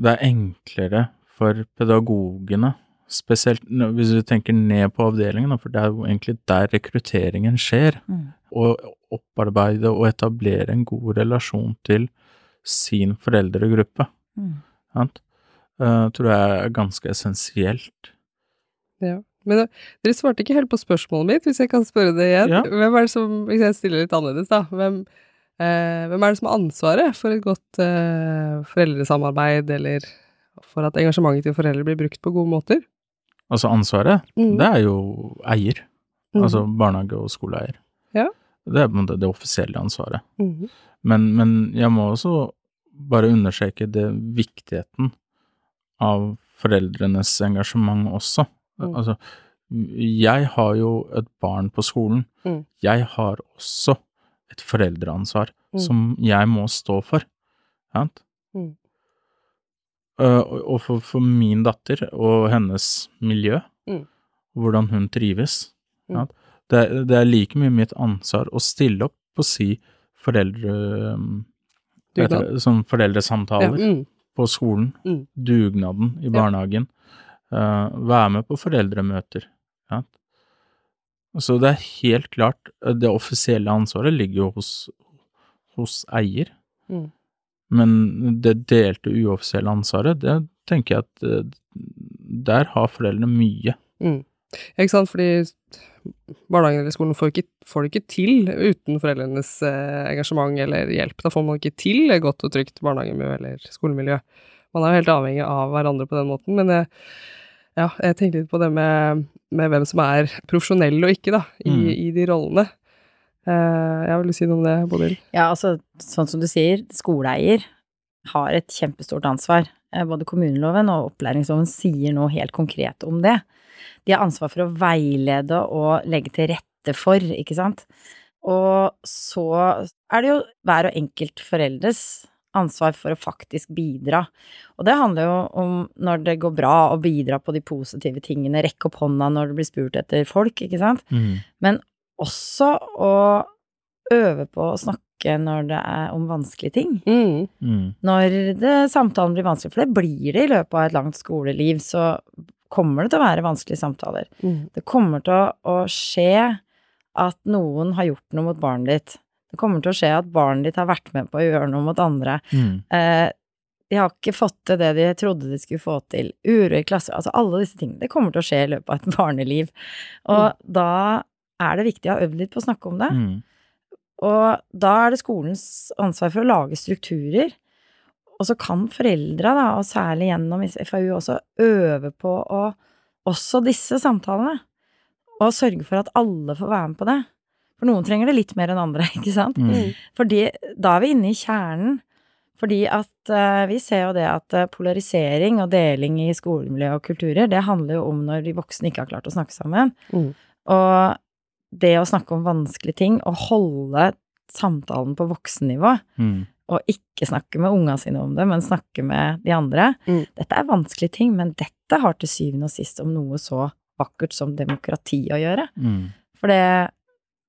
det 0.00 0.14
er 0.14 0.28
enklere 0.30 1.02
for 1.36 1.64
pedagogene, 1.76 2.72
spesielt 3.10 3.64
hvis 3.66 4.12
du 4.14 4.22
tenker 4.26 4.54
ned 4.56 4.92
på 4.94 5.08
avdelingen, 5.10 5.56
for 5.58 5.72
det 5.72 5.82
er 5.82 5.90
jo 5.90 6.06
egentlig 6.06 6.36
der 6.50 6.70
rekrutteringen 6.72 7.58
skjer, 7.60 8.00
å 8.50 8.74
opparbeide 9.14 9.90
og 9.90 10.06
etablere 10.08 10.74
en 10.74 10.84
god 10.86 11.18
relasjon 11.18 11.74
til 11.86 12.08
sin 12.66 13.16
foreldregruppe. 13.18 14.06
Mm. 14.38 14.54
Sant? 14.94 15.20
Uh, 15.80 16.10
tror 16.14 16.28
jeg 16.28 16.56
er 16.60 16.72
ganske 16.76 17.10
essensielt. 17.10 18.12
Ja. 19.00 19.18
Men 19.48 19.62
eh, 19.64 19.86
dere 20.04 20.16
svarte 20.16 20.44
ikke 20.44 20.56
helt 20.58 20.70
på 20.70 20.78
spørsmålet 20.80 21.30
mitt, 21.30 21.48
hvis 21.48 21.62
jeg 21.62 21.70
kan 21.72 21.86
spørre 21.88 22.12
det 22.16 22.28
igjen. 22.28 22.52
Ja. 22.52 22.60
Hvem 22.66 22.96
er 22.98 23.06
det 23.06 23.12
som, 23.12 23.36
hvis 23.48 23.64
jeg 23.64 23.76
stiller 23.78 24.04
litt 24.04 24.14
annerledes, 24.16 24.50
da, 24.50 24.62
hvem, 24.68 25.00
eh, 25.62 26.04
hvem 26.10 26.26
er 26.26 26.34
det 26.34 26.40
som 26.42 26.50
har 26.50 26.58
ansvaret 26.58 27.16
for 27.16 27.32
et 27.32 27.44
godt 27.44 27.80
eh, 27.82 28.60
foreldresamarbeid, 28.74 29.72
eller 29.78 30.04
for 30.74 30.84
at 30.84 30.98
engasjementet 31.00 31.48
til 31.48 31.56
foreldre 31.56 31.86
blir 31.88 31.98
brukt 32.02 32.20
på 32.20 32.34
gode 32.34 32.52
måter? 32.52 32.84
Altså 33.50 33.68
ansvaret, 33.68 34.22
Mm. 34.36 34.56
det 34.58 34.66
er 34.66 34.82
jo 34.84 35.36
eier. 35.46 35.80
Mm. 36.34 36.42
Altså 36.44 36.60
barnehage- 36.78 37.18
og 37.18 37.30
skoleeier. 37.30 37.74
Ja. 38.14 38.28
Det 38.66 38.76
er 38.82 38.88
på 38.88 38.98
en 38.98 39.06
måte 39.06 39.18
det 39.18 39.28
offisielle 39.28 39.76
ansvaret. 39.80 40.20
Mm. 40.38 40.68
Men, 41.02 41.34
men 41.36 41.72
jeg 41.74 41.90
må 41.90 42.10
også 42.12 42.52
bare 43.10 43.30
understreke 43.32 43.86
det 43.90 44.06
viktigheten 44.36 45.12
av 46.00 46.36
foreldrenes 46.60 47.40
engasjement 47.40 48.06
også. 48.12 48.46
Mm. 48.80 48.94
Altså, 48.94 49.16
jeg 49.70 50.46
har 50.54 50.74
jo 50.76 51.08
et 51.16 51.26
barn 51.40 51.70
på 51.70 51.82
skolen. 51.82 52.24
Mm. 52.44 52.64
Jeg 52.82 53.04
har 53.16 53.36
også 53.56 53.96
et 54.50 54.60
foreldreansvar 54.60 55.50
Mm. 55.72 55.78
som 55.78 56.16
jeg 56.18 56.48
må 56.48 56.64
stå 56.68 57.00
for. 57.04 57.22
Sant? 57.94 58.22
Mm. 60.20 60.26
Uh, 60.26 60.60
og 60.74 60.80
for, 60.84 61.00
for 61.00 61.24
min 61.24 61.62
datter 61.64 62.02
og 62.12 62.50
hennes 62.52 63.08
miljø, 63.24 63.60
Mm. 63.88 64.02
hvordan 64.54 64.88
hun 64.92 65.08
trives. 65.08 65.72
Mm. 66.12 66.28
Det, 66.70 67.06
det 67.08 67.16
er 67.16 67.24
like 67.24 67.56
mye 67.58 67.72
mitt 67.72 67.92
ansvar 67.96 68.46
å 68.52 68.60
stille 68.62 69.08
opp 69.08 69.16
og 69.40 69.44
si 69.48 69.80
foreldre... 70.20 70.74
Dugnad. 72.14 72.30
det, 72.52 72.60
Sånn 72.62 72.82
Ja, 72.82 72.88
foreldresamtaler 72.90 73.78
mm. 73.80 74.00
på 74.36 74.46
skolen, 74.50 74.92
Mm. 75.06 75.26
dugnaden 75.34 76.12
i 76.20 76.26
Ja. 76.28 76.30
barnehagen, 76.36 76.88
uh, 77.52 77.88
være 77.94 78.30
med 78.36 78.46
på 78.48 78.58
foreldremøter. 78.58 79.46
Ja. 79.90 80.02
Så 81.38 81.58
det 81.62 81.70
er 81.70 81.84
helt 82.02 82.30
klart, 82.30 82.58
uh, 82.84 82.92
det 82.92 83.08
offisielle 83.08 83.70
ansvaret 83.70 84.12
ligger 84.12 84.34
jo 84.44 84.50
hos, 84.58 84.90
hos 85.76 86.04
eier. 86.12 86.50
Mm. 86.90 87.10
Men 87.70 88.40
det 88.42 88.56
delte 88.70 89.12
uoffisielle 89.14 89.70
ansvaret, 89.70 90.18
det 90.22 90.40
tenker 90.70 90.96
jeg 90.96 91.06
at 91.06 91.26
uh, 91.26 91.58
der 92.50 92.66
har 92.74 92.90
foreldrene 92.90 93.28
mye. 93.30 93.76
Mm. 94.02 94.20
Ikke 94.80 94.90
sant, 94.90 95.10
fordi 95.12 95.44
barnehagen 96.50 96.80
eller 96.82 96.94
skolen 96.94 97.14
får, 97.14 97.30
ikke, 97.30 97.46
får 97.68 97.84
det 97.84 97.90
ikke 97.92 98.08
til 98.10 98.48
uten 98.50 98.98
foreldrenes 99.02 99.50
eh, 99.66 100.06
engasjement 100.10 100.58
eller 100.64 100.90
hjelp. 100.90 101.20
Da 101.22 101.30
får 101.30 101.44
man 101.46 101.60
ikke 101.60 101.74
til 101.78 102.10
et 102.10 102.22
godt 102.24 102.42
og 102.48 102.54
trygt 102.54 102.80
barnehagemiljø 102.82 103.36
eller 103.36 103.68
skolemiljø. 103.70 104.16
Man 104.74 104.86
er 104.86 104.94
jo 104.94 105.00
helt 105.00 105.12
avhengig 105.14 105.44
av 105.46 105.70
hverandre 105.74 106.06
på 106.10 106.18
den 106.18 106.30
måten, 106.30 106.56
men 106.58 106.72
jeg, 106.72 106.88
ja, 107.78 107.88
jeg 108.00 108.18
tenker 108.18 108.42
litt 108.42 108.50
på 108.50 108.58
det 108.62 108.70
med, 108.74 109.24
med 109.54 109.70
hvem 109.72 109.86
som 109.86 110.02
er 110.06 110.30
profesjonell 110.50 110.98
og 111.04 111.14
ikke, 111.14 111.34
da, 111.36 111.44
i, 111.62 111.70
Mm. 111.70 111.86
i 111.94 112.08
de 112.16 112.26
rollene. 112.30 112.66
Eh, 113.50 114.00
jeg 114.06 114.22
vil 114.22 114.36
si 114.36 114.48
noe 114.48 114.60
om 114.60 114.66
det, 114.66 114.76
Bodil. 114.90 115.18
Ja, 115.34 115.48
altså, 115.50 115.76
sånn 116.02 116.28
som 116.30 116.42
du 116.42 116.48
sier, 116.50 116.84
skoleeier 116.94 117.64
har 118.34 118.56
et 118.56 118.68
kjempestort 118.74 119.26
ansvar. 119.28 119.68
Eh, 119.94 120.06
Både 120.08 120.28
kommuneloven 120.28 120.90
og 120.92 121.12
opplæringsloven 121.12 121.68
sier 121.68 122.14
noe 122.16 122.30
helt 122.34 122.54
konkret 122.56 123.06
om 123.08 123.22
det. 123.24 123.40
De 124.06 124.14
har 124.14 124.24
ansvar 124.24 124.52
for 124.52 124.66
å 124.66 124.72
veilede 124.80 125.60
og 125.66 126.06
legge 126.08 126.32
til 126.36 126.52
rette 126.54 126.96
for, 126.96 127.20
ikke 127.20 127.56
sant. 127.58 127.86
Og 128.48 128.94
så 129.04 129.46
er 130.12 130.22
det 130.22 130.30
jo 130.30 130.42
hver 130.64 130.88
og 130.88 130.96
enkelt 130.96 131.42
foreldres 131.44 132.02
ansvar 132.56 132.96
for 132.98 133.14
å 133.14 133.18
faktisk 133.20 133.70
bidra. 133.76 134.24
Og 134.80 134.86
det 134.88 134.96
handler 134.98 135.28
jo 135.28 135.34
om 135.60 135.74
når 136.02 136.24
det 136.26 136.38
går 136.42 136.54
bra, 136.56 136.90
å 136.90 136.98
bidra 136.98 137.38
på 137.38 137.52
de 137.54 137.60
positive 137.62 138.22
tingene, 138.24 138.62
rekke 138.64 138.88
opp 138.88 138.96
hånda 139.02 139.28
når 139.30 139.52
det 139.52 139.58
blir 139.60 139.68
spurt 139.68 139.98
etter 140.00 140.24
folk, 140.26 140.64
ikke 140.64 140.80
sant 140.80 141.04
men 141.60 141.78
også 142.22 142.74
å 143.00 143.14
øve 144.10 144.46
på 144.50 144.70
å 144.72 144.78
snakke 144.80 145.36
når 145.40 145.68
det 145.68 145.80
er 145.80 146.14
om 146.14 146.24
vanskelige 146.30 146.76
ting. 146.78 146.94
Mm. 147.04 147.48
Mm. 147.60 147.84
Når 148.06 148.36
det, 148.60 148.76
samtalen 148.92 149.36
blir 149.36 149.46
vanskelig, 149.46 149.74
for 149.74 149.84
det 149.84 149.96
blir 149.98 150.36
det 150.36 150.46
i 150.46 150.52
løpet 150.54 150.76
av 150.76 150.86
et 150.86 150.96
langt 150.96 151.18
skoleliv, 151.20 151.82
så 151.84 152.14
kommer 152.70 153.04
det 153.04 153.12
til 153.12 153.20
å 153.20 153.26
være 153.26 153.44
vanskelige 153.44 153.82
samtaler. 153.82 154.30
Mm. 154.40 154.70
Det 154.76 154.84
kommer 154.88 155.22
til 155.26 155.36
å, 155.36 155.44
å 155.66 155.76
skje 155.90 156.60
at 157.20 157.38
noen 157.50 157.92
har 157.98 158.12
gjort 158.12 158.36
noe 158.36 158.50
mot 158.50 158.62
barnet 158.62 158.90
ditt. 158.94 159.18
Det 159.50 159.58
kommer 159.60 159.82
til 159.82 159.92
å 159.92 159.98
skje 159.98 160.14
at 160.20 160.30
barnet 160.30 160.70
ditt 160.70 160.78
har 160.78 160.88
vært 160.88 161.10
med 161.16 161.28
på 161.30 161.40
å 161.40 161.44
gjøre 161.44 161.68
noe 161.72 161.84
mot 161.90 162.00
andre. 162.00 162.38
Mm. 162.54 162.74
Eh, 162.94 163.26
de 163.90 163.98
har 163.98 164.12
ikke 164.12 164.36
fått 164.36 164.54
til 164.70 164.78
det 164.78 164.92
de 164.94 165.08
trodde 165.18 165.48
de 165.50 165.58
skulle 165.58 165.82
få 165.82 165.96
til. 166.14 166.30
Uro 166.46 166.78
i 166.78 166.86
klasser, 166.86 167.16
altså 167.16 167.32
alle 167.34 167.64
disse 167.64 167.78
tingene. 167.80 167.98
Det 168.04 168.10
kommer 168.12 168.30
til 168.30 168.44
å 168.44 168.46
skje 168.46 168.60
i 168.62 168.68
løpet 168.76 168.92
av 168.94 169.00
et 169.00 169.16
barneliv. 169.18 169.72
Og 170.30 170.62
da 170.78 170.92
er 171.60 171.78
det 171.78 171.88
viktig 171.88 172.10
å 172.10 172.16
ha 172.16 172.26
øvd 172.26 172.38
litt 172.40 172.52
på 172.54 172.60
å 172.60 172.66
snakke 172.66 172.90
om 172.90 173.00
det. 173.00 173.10
Mm. 173.14 173.32
Og 174.26 174.80
da 174.84 174.94
er 175.04 175.12
det 175.12 175.22
skolens 175.22 175.64
ansvar 176.00 176.32
for 176.32 176.42
å 176.42 176.48
lage 176.48 176.78
strukturer. 176.78 177.52
Og 178.40 178.48
så 178.48 178.56
kan 178.56 178.86
foreldra, 178.92 179.52
da, 179.56 179.66
og 179.76 179.84
særlig 179.88 180.30
gjennom 180.30 180.64
FAU, 180.64 181.10
også 181.18 181.40
øve 181.66 182.12
på 182.12 182.38
å 182.40 182.70
Også 183.28 183.60
disse 183.60 183.98
samtalene. 184.00 184.62
Og 185.40 185.52
sørge 185.52 185.84
for 185.84 186.00
at 186.00 186.08
alle 186.16 186.54
får 186.56 186.70
være 186.70 186.88
med 186.88 186.98
på 186.98 187.06
det. 187.08 187.18
For 187.78 187.88
noen 187.88 188.04
trenger 188.04 188.30
det 188.30 188.34
litt 188.36 188.54
mer 188.56 188.72
enn 188.72 188.80
andre, 188.80 189.04
ikke 189.18 189.34
sant? 189.34 189.60
Mm. 189.60 189.92
Fordi 190.16 190.46
da 190.76 190.94
er 190.96 191.04
vi 191.04 191.10
inne 191.14 191.28
i 191.28 191.36
kjernen. 191.36 191.98
Fordi 192.60 192.82
at 192.92 193.32
uh, 193.32 193.64
vi 193.70 193.78
ser 193.80 194.06
jo 194.06 194.16
det 194.16 194.26
at 194.28 194.56
eh, 194.56 194.66
polarisering 194.68 195.62
og 195.62 195.70
deling 195.72 196.18
i 196.26 196.34
skolemiljø 196.36 196.90
og 196.98 197.04
kulturer, 197.06 197.48
det 197.48 197.62
handler 197.64 197.96
jo 197.96 198.02
om 198.10 198.18
når 198.26 198.42
de 198.44 198.52
voksne 198.58 198.90
ikke 198.90 199.06
har 199.06 199.12
klart 199.14 199.30
å 199.30 199.32
snakke 199.32 199.54
sammen. 199.54 199.94
Mm. 200.12 200.26
Og 200.76 201.20
det 201.72 201.94
å 202.00 202.06
snakke 202.08 202.34
om 202.34 202.44
vanskelige 202.46 202.96
ting, 202.96 203.20
og 203.26 203.36
holde 203.48 204.12
samtalen 204.50 205.14
på 205.16 205.28
voksennivå, 205.30 206.00
Mm. 206.18 206.46
og 206.70 206.80
ikke 206.88 207.26
snakke 207.26 207.58
med 207.58 207.70
unga 207.72 207.96
sine 207.98 208.20
om 208.22 208.34
det, 208.34 208.46
men 208.46 208.60
snakke 208.60 209.02
med 209.04 209.42
de 209.44 209.50
andre. 209.52 209.94
Mm. 210.06 210.26
Dette 210.36 210.52
er 210.56 210.64
vanskelige 210.64 211.12
ting, 211.12 211.36
men 211.36 211.52
dette 211.52 212.00
har 212.00 212.14
til 212.14 212.28
syvende 212.28 212.64
og 212.64 212.70
sist 212.70 213.00
om 213.00 213.12
noe 213.14 213.38
så 213.38 213.72
vakkert 213.98 214.32
som 214.32 214.54
demokrati 214.56 215.28
å 215.30 215.38
gjøre. 215.38 215.68
Mm. 215.76 216.12
For 216.38 216.46
det, 216.48 216.90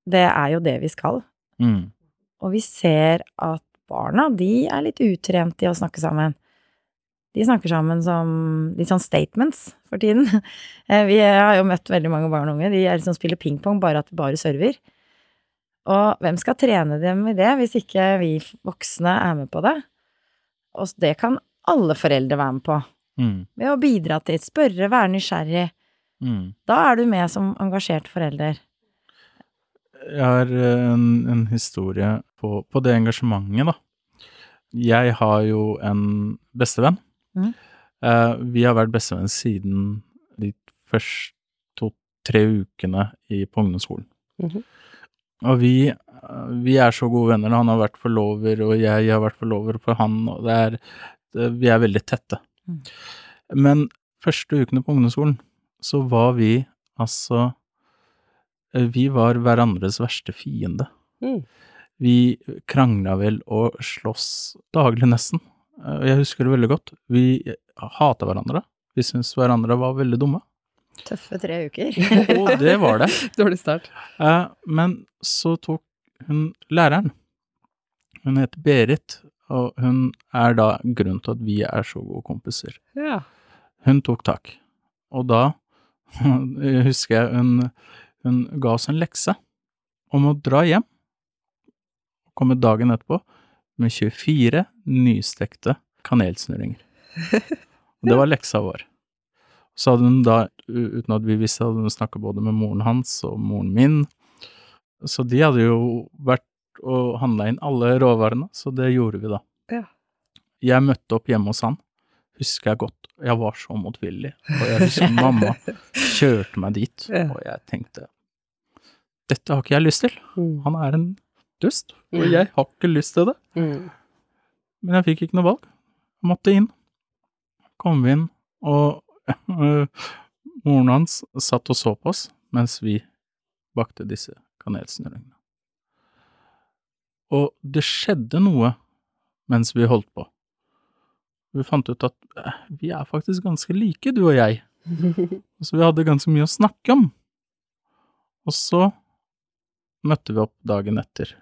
det 0.08 0.26
er 0.28 0.48
jo 0.52 0.60
det 0.60 0.80
vi 0.82 0.88
skal. 0.88 1.22
Mm. 1.60 1.92
Og 2.42 2.50
vi 2.52 2.60
ser 2.60 3.22
at 3.38 3.62
barna, 3.88 4.28
de 4.34 4.66
er 4.66 4.82
litt 4.82 5.00
utrent 5.00 5.62
i 5.62 5.66
å 5.70 5.74
snakke 5.76 6.00
sammen. 6.02 6.34
De 7.32 7.44
snakker 7.48 7.72
sammen 7.72 8.02
som 8.04 8.32
litt 8.76 8.90
sånn 8.90 9.02
statements 9.02 9.70
for 9.88 10.02
tiden. 10.02 10.28
Eh, 10.92 11.06
Vi 11.08 11.16
har 11.22 11.54
jo 11.56 11.64
møtt 11.64 11.88
veldig 11.88 12.10
mange 12.12 12.28
barn 12.32 12.50
og 12.50 12.58
unge. 12.58 12.72
De 12.74 12.82
er 12.84 12.98
liksom 12.98 13.14
spiller 13.16 13.38
pingpong, 13.40 13.78
bare 13.80 14.02
at 14.02 14.10
de 14.10 14.16
bare 14.18 14.36
server. 14.36 14.76
Og 15.88 16.18
hvem 16.22 16.36
skal 16.38 16.58
trene 16.58 16.98
dem 17.00 17.22
i 17.30 17.36
det, 17.38 17.48
hvis 17.58 17.76
ikke 17.80 18.08
vi 18.20 18.32
voksne 18.66 19.14
er 19.22 19.38
med 19.38 19.50
på 19.50 19.62
det? 19.64 19.76
Og 20.76 20.90
det 21.00 21.14
kan 21.20 21.38
alle 21.70 21.96
foreldre 21.96 22.38
være 22.38 22.56
med 22.58 22.64
på. 22.66 22.76
Mm. 23.22 23.38
Ved 23.58 23.70
å 23.70 23.78
bidra 23.80 24.18
til, 24.26 24.40
spørre, 24.42 24.90
være 24.92 25.12
nysgjerrig. 25.14 25.64
Mm. 26.22 26.44
Da 26.68 26.78
er 26.90 27.00
du 27.00 27.06
med 27.10 27.30
som 27.32 27.54
engasjert 27.62 28.10
forelder. 28.10 28.60
Jeg 30.02 30.22
har 30.22 30.50
eh, 30.50 30.84
en, 30.92 31.06
en 31.30 31.46
historie 31.52 32.18
på, 32.42 32.62
på 32.66 32.84
det 32.84 32.98
engasjementet, 32.98 33.72
da. 33.72 33.78
Jeg 34.72 35.16
har 35.18 35.42
jo 35.44 35.64
en 35.84 36.04
bestevenn. 36.56 36.96
Eh, 37.36 38.34
vi 38.54 38.64
har 38.66 38.76
vært 38.78 38.92
bestevenn 38.94 39.30
siden 39.30 40.02
de 40.40 40.52
første 40.90 41.36
to-tre 41.78 42.44
ukene 42.62 43.08
i, 43.30 43.44
på 43.46 43.64
ungdomsskolen. 43.64 44.06
Mhm. 44.42 44.62
Og 45.42 45.58
vi, 45.58 45.90
vi 46.62 46.76
er 46.78 46.94
så 46.94 47.08
gode 47.10 47.32
venner. 47.32 47.54
Han 47.56 47.70
har 47.72 47.80
vært 47.80 47.98
forlover, 47.98 48.60
og 48.62 48.76
jeg 48.78 49.08
har 49.10 49.22
vært 49.24 49.40
forlover 49.40 49.78
for 49.82 49.98
han, 49.98 50.20
og 50.30 50.44
det 50.46 50.58
er 50.66 50.76
det, 51.32 51.48
Vi 51.58 51.70
er 51.72 51.80
veldig 51.82 52.02
tette. 52.06 52.38
Mm. 52.68 52.78
Men 53.66 53.88
første 54.22 54.60
ukene 54.60 54.84
på 54.84 54.94
ungdomsskolen 54.94 55.38
så 55.82 56.02
var 56.06 56.36
vi 56.36 56.64
altså 57.00 57.54
eh, 58.74 58.86
Vi 58.86 59.08
var 59.10 59.40
hverandres 59.42 59.98
verste 59.98 60.34
fiende. 60.36 60.86
Mm. 61.24 61.42
Vi 62.02 62.16
krangla 62.70 63.16
vel 63.18 63.40
og 63.46 63.78
sloss 63.82 64.56
daglig, 64.74 65.08
nesten. 65.10 65.42
Eh, 65.80 66.02
Jeg 66.10 66.18
husker 66.22 66.44
det 66.46 66.52
veldig 66.56 66.70
godt. 66.72 66.92
Vi 67.12 67.24
hata 67.98 68.28
hverandre. 68.28 68.62
Vi 68.96 69.04
syntes 69.06 69.32
hverandre 69.38 69.76
var 69.80 69.94
veldig 69.96 70.18
dumme. 70.20 70.42
Tøffe 71.08 71.38
tre 71.40 71.62
uker. 71.70 71.96
Og 72.40 72.50
det 72.60 72.76
var 72.82 73.00
det. 73.02 73.08
Dårlig 73.40 73.58
start. 73.62 73.88
Eh, 74.20 74.46
men 74.68 74.98
så 75.24 75.54
tok 75.56 75.82
hun 76.28 76.50
læreren. 76.70 77.10
Hun 78.22 78.36
heter 78.38 78.60
Berit, 78.62 79.16
og 79.50 79.72
hun 79.82 80.12
er 80.32 80.54
da 80.54 80.66
grunnen 80.84 81.18
til 81.24 81.32
at 81.34 81.40
vi 81.42 81.56
er 81.66 81.82
så 81.88 81.98
gode 82.04 82.22
kompiser. 82.28 82.76
Ja. 82.94 83.22
Hun 83.88 83.98
tok 84.06 84.22
tak. 84.24 84.52
Og 85.10 85.26
da 85.32 85.40
husker 86.86 87.16
jeg 87.16 87.32
hun, 87.34 87.70
hun 88.22 88.38
ga 88.62 88.76
oss 88.76 88.86
en 88.92 89.00
lekse 89.00 89.34
om 90.14 90.28
å 90.30 90.36
dra 90.38 90.62
hjem 90.68 90.84
komme 92.38 92.54
dagen 92.60 92.92
etterpå 92.94 93.18
med 93.82 93.92
24 93.92 94.62
nystekte 94.88 95.76
kanelsnurringer. 96.06 96.80
Og 98.02 98.08
det 98.10 98.16
var 98.18 98.26
leksa 98.30 98.60
vår. 98.64 98.82
Så 99.78 99.94
hadde 99.94 100.04
hun 100.08 100.22
da, 100.26 100.38
uten 100.68 101.14
at 101.16 101.24
vi 101.24 101.36
visste, 101.40 101.64
hadde 101.64 101.84
hun 101.84 101.92
snakka 101.92 102.20
både 102.20 102.42
med 102.44 102.54
moren 102.58 102.82
hans 102.84 103.12
og 103.24 103.38
moren 103.40 103.70
min. 103.76 104.00
Så 105.08 105.24
de 105.26 105.40
hadde 105.42 105.64
jo 105.64 105.78
vært 106.22 106.44
og 106.82 107.18
handla 107.22 107.46
inn 107.50 107.60
alle 107.62 107.94
råvarene, 108.02 108.48
så 108.56 108.72
det 108.74 108.90
gjorde 108.94 109.20
vi 109.22 109.30
da. 109.32 109.38
Ja. 109.72 109.84
Jeg 110.62 110.82
møtte 110.86 111.16
opp 111.18 111.28
hjemme 111.30 111.52
hos 111.52 111.62
han, 111.66 111.76
husker 112.40 112.72
jeg 112.72 112.80
godt. 112.84 113.08
Jeg 113.22 113.38
var 113.38 113.54
så 113.58 113.76
motvillig, 113.78 114.32
og 114.50 114.62
jeg 114.66 114.78
husker 114.86 115.12
mamma 115.14 115.52
kjørte 116.16 116.62
meg 116.62 116.74
dit, 116.80 117.06
og 117.12 117.38
jeg 117.44 117.62
tenkte 117.70 118.08
dette 119.30 119.54
har 119.54 119.62
ikke 119.62 119.76
jeg 119.76 119.84
lyst 119.86 120.02
til. 120.04 120.14
Mm. 120.36 120.54
Han 120.66 120.74
er 120.84 120.96
en 120.98 121.04
dust, 121.62 121.94
og 122.12 122.18
Mm. 122.26 122.32
jeg 122.34 122.48
har 122.56 122.66
ikke 122.66 122.88
lyst 122.90 123.14
til 123.14 123.30
det. 123.30 123.36
Men 124.82 124.98
jeg 124.98 125.08
fikk 125.10 125.26
ikke 125.26 125.38
noe 125.38 125.48
valg. 125.52 125.66
Jeg 126.22 126.30
måtte 126.32 126.54
inn. 126.54 126.68
Kom 127.82 128.04
inn, 128.06 128.28
og 128.62 129.02
moren 130.66 130.92
hans 130.92 131.22
satt 131.42 131.70
og 131.72 131.78
så 131.78 131.94
på 131.98 132.12
oss 132.12 132.28
mens 132.54 132.76
vi 132.82 133.00
bakte 133.74 134.04
disse 134.06 134.34
kanelsnurringene. 134.62 135.34
Og 137.32 137.48
det 137.64 137.82
skjedde 137.86 138.42
noe 138.44 138.74
mens 139.50 139.72
vi 139.74 139.88
holdt 139.88 140.10
på. 140.14 140.26
Vi 141.56 141.64
fant 141.66 141.88
ut 141.88 142.06
at 142.06 142.16
eh, 142.40 142.60
vi 142.80 142.92
er 142.92 143.08
faktisk 143.08 143.44
ganske 143.44 143.74
like, 143.76 144.12
du 144.12 144.22
og 144.26 144.36
jeg. 144.36 144.60
Så 145.64 145.76
vi 145.76 145.84
hadde 145.84 146.06
ganske 146.06 146.32
mye 146.32 146.46
å 146.46 146.50
snakke 146.50 146.94
om. 146.94 147.08
Og 148.48 148.54
så 148.56 148.88
møtte 150.08 150.34
vi 150.34 150.42
opp 150.42 150.54
dagen 150.66 150.98
etter. 150.98 151.36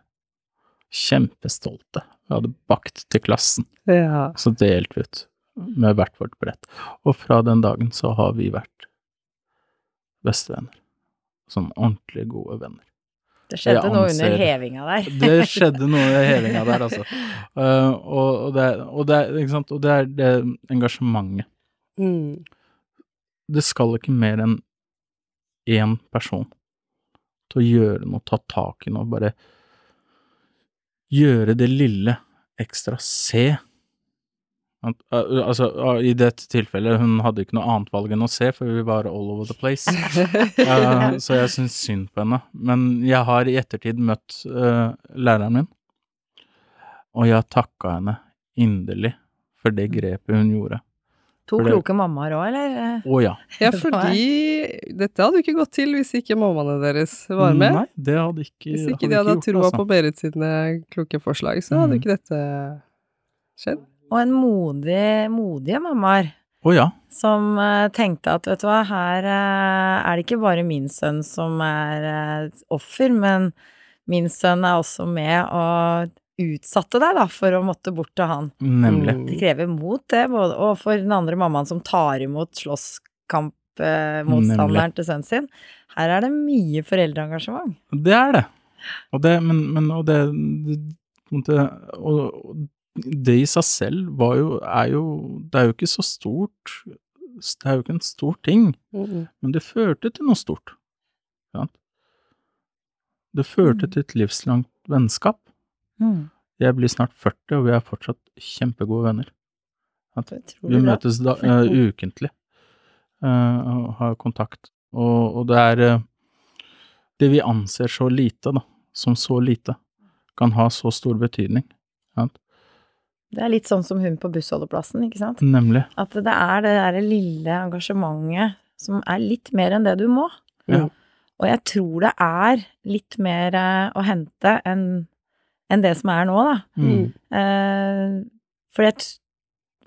Kjempestolte. 0.92 2.02
Vi 2.30 2.36
hadde 2.36 2.52
bakt 2.70 3.02
til 3.10 3.22
klassen. 3.26 3.66
ja. 3.90 4.28
Så 4.38 4.52
delte 4.54 4.94
vi 4.94 5.02
ut 5.02 5.24
med 5.58 5.96
hvert 5.98 6.14
vårt 6.22 6.36
brett. 6.38 6.68
Og 7.02 7.16
fra 7.18 7.40
den 7.42 7.64
dagen 7.64 7.90
så 7.92 8.12
har 8.14 8.36
vi 8.38 8.52
vært 8.54 8.86
bestevenner. 10.22 10.78
Sånn 11.50 11.72
ordentlig 11.74 12.28
gode 12.30 12.60
venner. 12.62 12.86
Det 13.50 13.58
skjedde 13.58 13.82
anser, 13.82 13.96
noe 13.96 14.12
under 14.14 14.36
hevinga 14.38 14.86
der. 14.86 15.10
Det 15.18 15.48
skjedde 15.50 15.88
noe 15.90 16.06
under 16.06 16.26
hevinga 16.28 16.62
der, 16.68 16.84
altså. 16.86 17.02
Uh, 17.58 17.90
og, 18.20 18.30
og, 18.30 18.48
det, 18.54 18.68
og, 18.86 19.02
det, 19.10 19.20
ikke 19.42 19.54
sant? 19.56 19.74
og 19.74 19.82
det 19.82 19.96
er 19.96 20.10
det 20.20 20.32
engasjementet. 20.70 21.50
Mm. 21.98 22.44
Det 23.50 23.64
skal 23.66 23.96
ikke 23.98 24.14
mer 24.14 24.44
enn 24.46 24.60
én 25.66 25.98
person 26.14 26.46
til 27.50 27.58
å 27.58 27.66
gjøre 27.66 28.06
noe, 28.06 28.22
ta 28.22 28.38
tak 28.46 28.86
i 28.86 28.94
noe, 28.94 29.08
bare 29.10 29.34
gjøre 31.10 31.56
det 31.58 31.68
lille 31.70 32.16
ekstra, 32.60 32.98
se. 33.00 33.52
At, 34.80 34.96
altså, 35.12 35.68
I 36.00 36.14
dette 36.16 36.46
tilfellet, 36.48 37.00
hun 37.02 37.18
hadde 37.24 37.44
ikke 37.44 37.56
noe 37.58 37.68
annet 37.74 37.90
valg 37.92 38.14
enn 38.14 38.24
å 38.24 38.30
se, 38.32 38.48
for 38.56 38.70
vi 38.70 38.84
var 38.86 39.08
all 39.10 39.32
over 39.34 39.50
the 39.50 39.56
place. 39.58 39.90
Uh, 40.60 41.16
så 41.20 41.40
jeg 41.40 41.52
syns 41.54 41.76
synd 41.82 42.08
på 42.12 42.22
henne. 42.22 42.40
Men 42.52 43.02
jeg 43.06 43.20
har 43.26 43.48
i 43.48 43.56
ettertid 43.60 44.00
møtt 44.00 44.42
uh, 44.48 44.92
læreren 45.16 45.60
min, 45.60 45.70
og 47.16 47.26
jeg 47.26 47.40
har 47.40 47.48
takka 47.50 47.96
henne 47.96 48.16
inderlig 48.60 49.14
for 49.60 49.74
det 49.74 49.88
grepet 49.92 50.36
hun 50.36 50.52
gjorde. 50.54 50.80
To 51.50 51.58
For 51.58 51.66
det- 51.66 51.72
kloke 51.74 51.94
mammaer 51.98 52.36
òg, 52.36 52.44
eller? 52.46 52.74
Å 53.02 53.20
ja. 53.24 53.32
ja, 53.58 53.72
fordi 53.74 54.92
dette 54.94 55.18
hadde 55.18 55.40
jo 55.40 55.42
ikke 55.42 55.56
gått 55.56 55.72
til 55.74 55.96
hvis 55.96 56.12
ikke 56.20 56.36
mammaene 56.38 56.76
deres 56.78 57.14
var 57.26 57.56
med. 57.58 57.74
Nei, 57.74 57.86
det 57.98 58.18
hadde 58.20 58.44
ikke 58.46 58.68
Hvis 58.70 58.84
ikke 58.86 58.94
hadde 58.94 59.10
de 59.10 59.16
hadde 59.18 59.32
gjort, 59.32 59.40
hatt 59.40 59.48
troa 59.48 59.64
altså. 59.66 59.80
på 59.80 59.86
Berit 59.90 60.22
sine 60.22 60.50
kloke 60.94 61.18
forslag, 61.24 61.58
så 61.66 61.80
hadde 61.80 61.96
mm. 61.96 61.98
ikke 61.98 62.12
dette 62.12 62.38
skjedd. 63.58 63.82
Og 64.10 64.20
en 64.20 64.36
modig, 64.36 65.08
modige 65.34 65.82
mammaer. 65.82 66.30
Oh, 66.62 66.74
ja. 66.76 66.86
Som 67.10 67.56
uh, 67.58 67.88
tenkte 67.96 68.36
at 68.36 68.46
vet 68.46 68.62
du 68.62 68.68
hva, 68.68 68.84
her 68.86 69.26
uh, 69.26 70.06
er 70.06 70.18
det 70.18 70.26
ikke 70.26 70.42
bare 70.42 70.62
min 70.66 70.86
sønn 70.92 71.22
som 71.26 71.58
er 71.64 72.06
uh, 72.06 72.64
offer, 72.70 73.10
men 73.10 73.50
min 74.10 74.30
sønn 74.30 74.62
er 74.68 74.78
også 74.78 75.06
med 75.08 75.50
og 75.50 76.14
utsatte 76.40 76.98
deg 77.02 77.12
da, 77.18 77.26
for 77.30 77.50
å 77.58 77.62
måtte 77.66 77.92
bort 77.94 78.12
til 78.18 78.26
han. 78.30 78.46
Nemlig. 78.60 79.14
Mm. 79.18 79.26
Det 79.28 79.36
krever 79.40 79.66
mot, 79.70 80.02
det, 80.12 80.24
både, 80.32 80.52
og 80.56 80.78
for 80.80 80.92
den 81.00 81.12
andre 81.12 81.36
mammaen 81.40 81.66
som 81.68 81.80
tar 81.84 82.20
imot 82.24 82.50
slåsskampmotstanderen 82.60 84.92
til 84.96 85.04
sønnen 85.08 85.26
sin. 85.28 85.46
Her 85.96 86.08
er 86.16 86.20
det 86.26 86.32
mye 86.34 86.80
foreldreengasjement. 86.86 87.72
Det 87.92 88.14
er 88.16 88.30
det. 88.38 88.44
Og 89.12 89.18
det, 89.24 89.34
men, 89.44 89.58
men 89.76 89.86
og 89.92 90.02
det, 90.08 90.20
det, 90.66 90.76
det 91.46 91.58
og, 91.98 92.20
og 92.32 92.40
det 93.26 93.36
i 93.42 93.46
seg 93.48 93.64
selv 93.68 94.00
var 94.18 94.34
jo, 94.38 94.46
er 94.66 94.86
jo 94.94 95.02
Det 95.52 95.56
er 95.60 95.64
jo 95.68 95.74
ikke 95.76 95.86
så 95.88 96.02
stort 96.04 96.66
Det 96.88 97.64
er 97.68 97.74
jo 97.76 97.82
ikke 97.84 97.94
en 97.98 98.02
stor 98.04 98.34
ting, 98.46 98.62
Mm. 98.92 99.26
men 99.40 99.52
det 99.54 99.62
førte 99.62 100.10
til 100.10 100.24
noe 100.26 100.34
stort. 100.36 100.72
sant? 101.54 101.70
Det 103.36 103.44
førte 103.46 103.86
Mm. 103.86 103.90
til 103.92 104.00
et 104.02 104.14
livslangt 104.18 104.68
vennskap. 104.90 105.38
Jeg 106.60 106.76
blir 106.76 106.92
snart 106.92 107.14
40, 107.16 107.56
og 107.56 107.66
vi 107.66 107.72
er 107.72 107.84
fortsatt 107.84 108.20
kjempegode 108.40 109.06
venner. 109.08 109.30
Er 110.18 110.42
Vi 110.66 110.80
møtes 110.82 111.20
da, 111.22 111.36
uh, 111.38 111.64
ukentlig 111.64 112.28
uh, 113.24 113.58
og 113.60 113.86
har 114.00 114.16
kontakt. 114.20 114.72
Og, 114.92 115.40
og 115.40 115.48
det 115.48 115.60
er 115.60 115.82
uh, 115.96 116.02
det 117.22 117.30
vi 117.32 117.40
anser 117.40 117.88
så 117.88 118.08
lite, 118.12 118.52
da, 118.52 118.64
som 118.92 119.16
så 119.16 119.38
lite, 119.40 119.76
kan 120.36 120.52
ha 120.56 120.68
så 120.72 120.92
stor 120.92 121.16
betydning. 121.20 121.64
Sant? 122.18 122.36
Det 123.30 123.44
er 123.46 123.52
litt 123.52 123.70
sånn 123.70 123.84
som 123.86 124.00
hun 124.02 124.18
på 124.20 124.32
bussholdeplassen, 124.34 125.04
ikke 125.06 125.20
sant? 125.20 125.42
Nemlig. 125.46 125.84
At 126.00 126.16
det 126.16 126.34
er 126.34 126.64
det 126.66 126.74
derre 126.74 127.04
lille 127.04 127.54
engasjementet 127.54 128.58
som 128.80 129.04
er 129.06 129.22
litt 129.22 129.52
mer 129.56 129.76
enn 129.76 129.86
det 129.86 129.94
du 130.00 130.08
må. 130.10 130.26
Ja. 130.70 130.88
Og 131.40 131.46
jeg 131.48 131.60
tror 131.68 132.08
det 132.08 132.12
er 132.20 132.64
litt 132.88 133.16
mer 133.22 133.54
å 133.96 134.02
hente 134.04 134.58
enn 134.68 134.84
enn 135.70 135.82
det 135.84 135.94
som 136.00 136.10
er 136.12 136.26
nå, 136.28 136.36
da. 136.48 136.56
Mm. 136.76 137.04
Eh, 137.40 138.24
for 138.76 138.86
jeg 138.88 139.06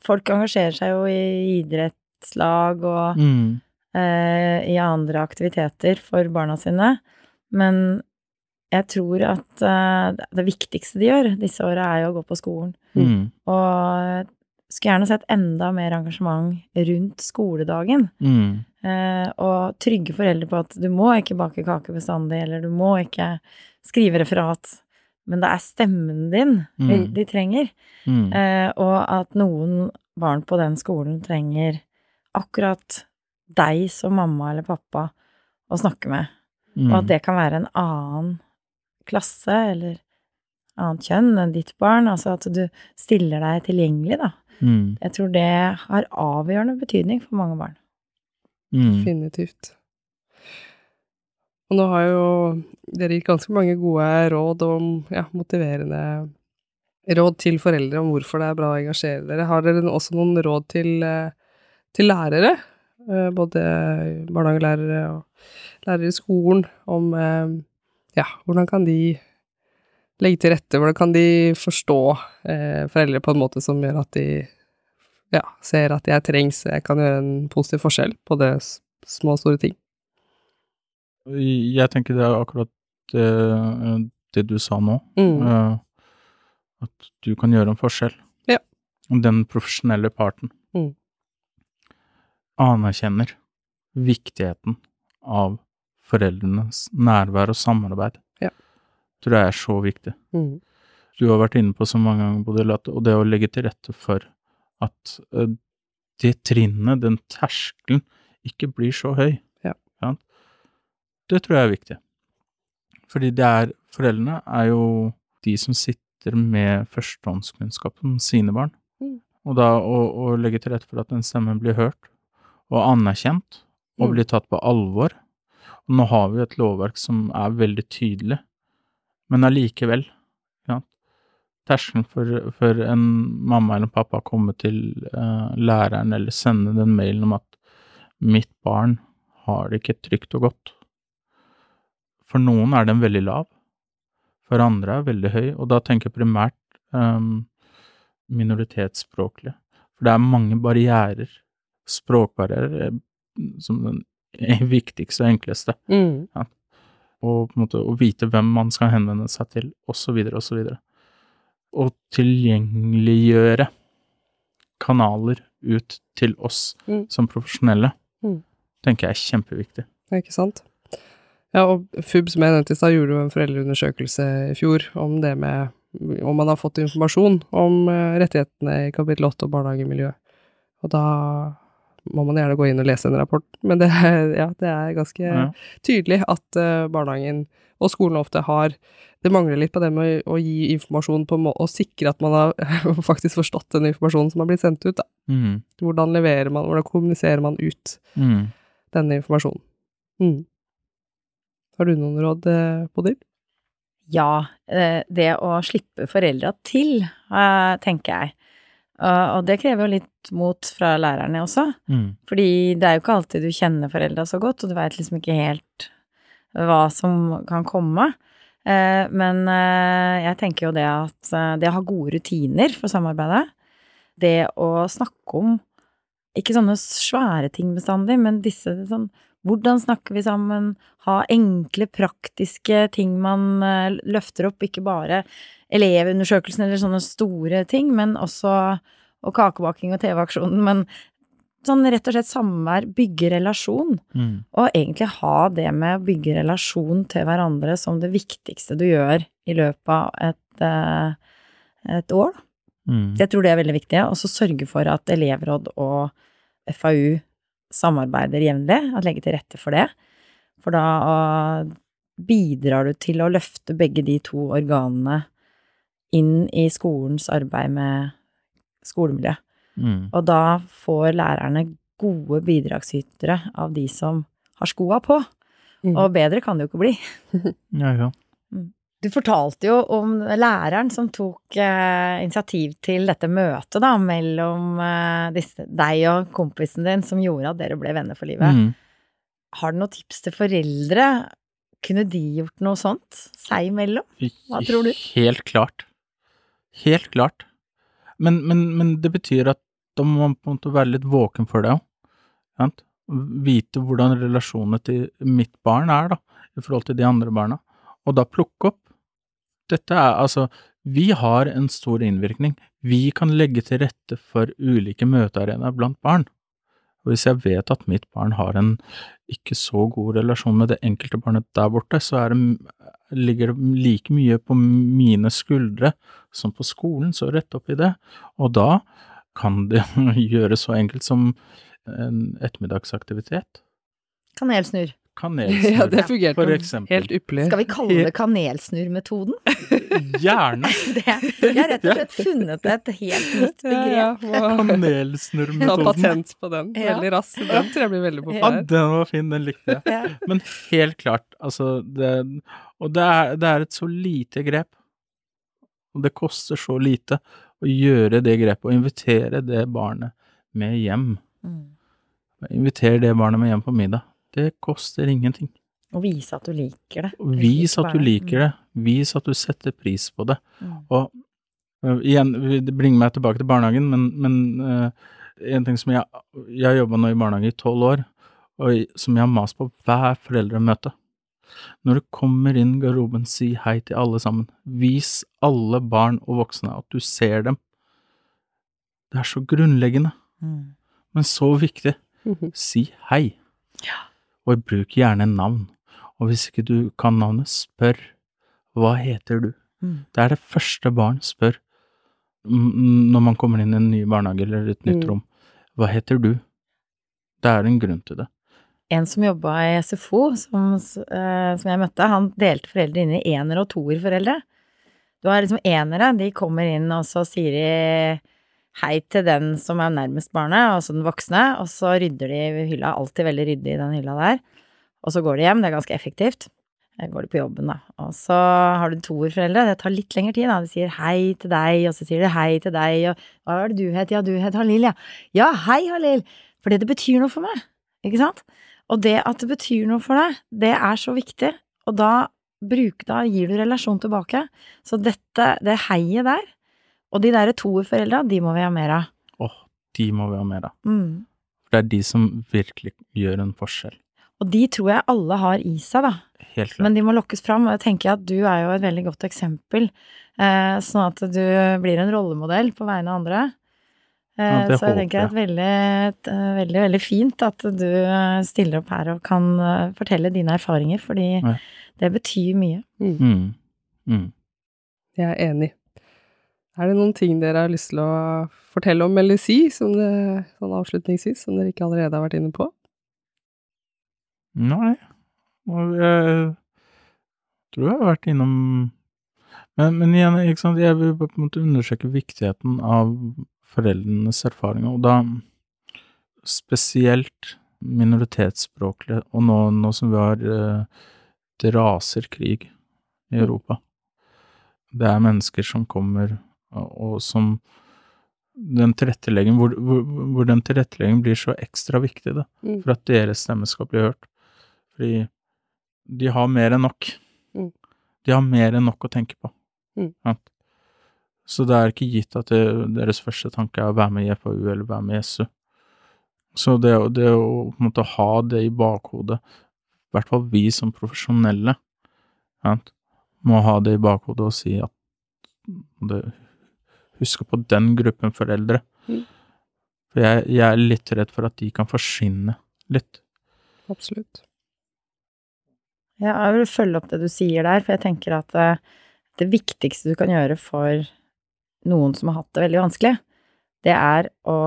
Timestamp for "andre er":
144.64-145.06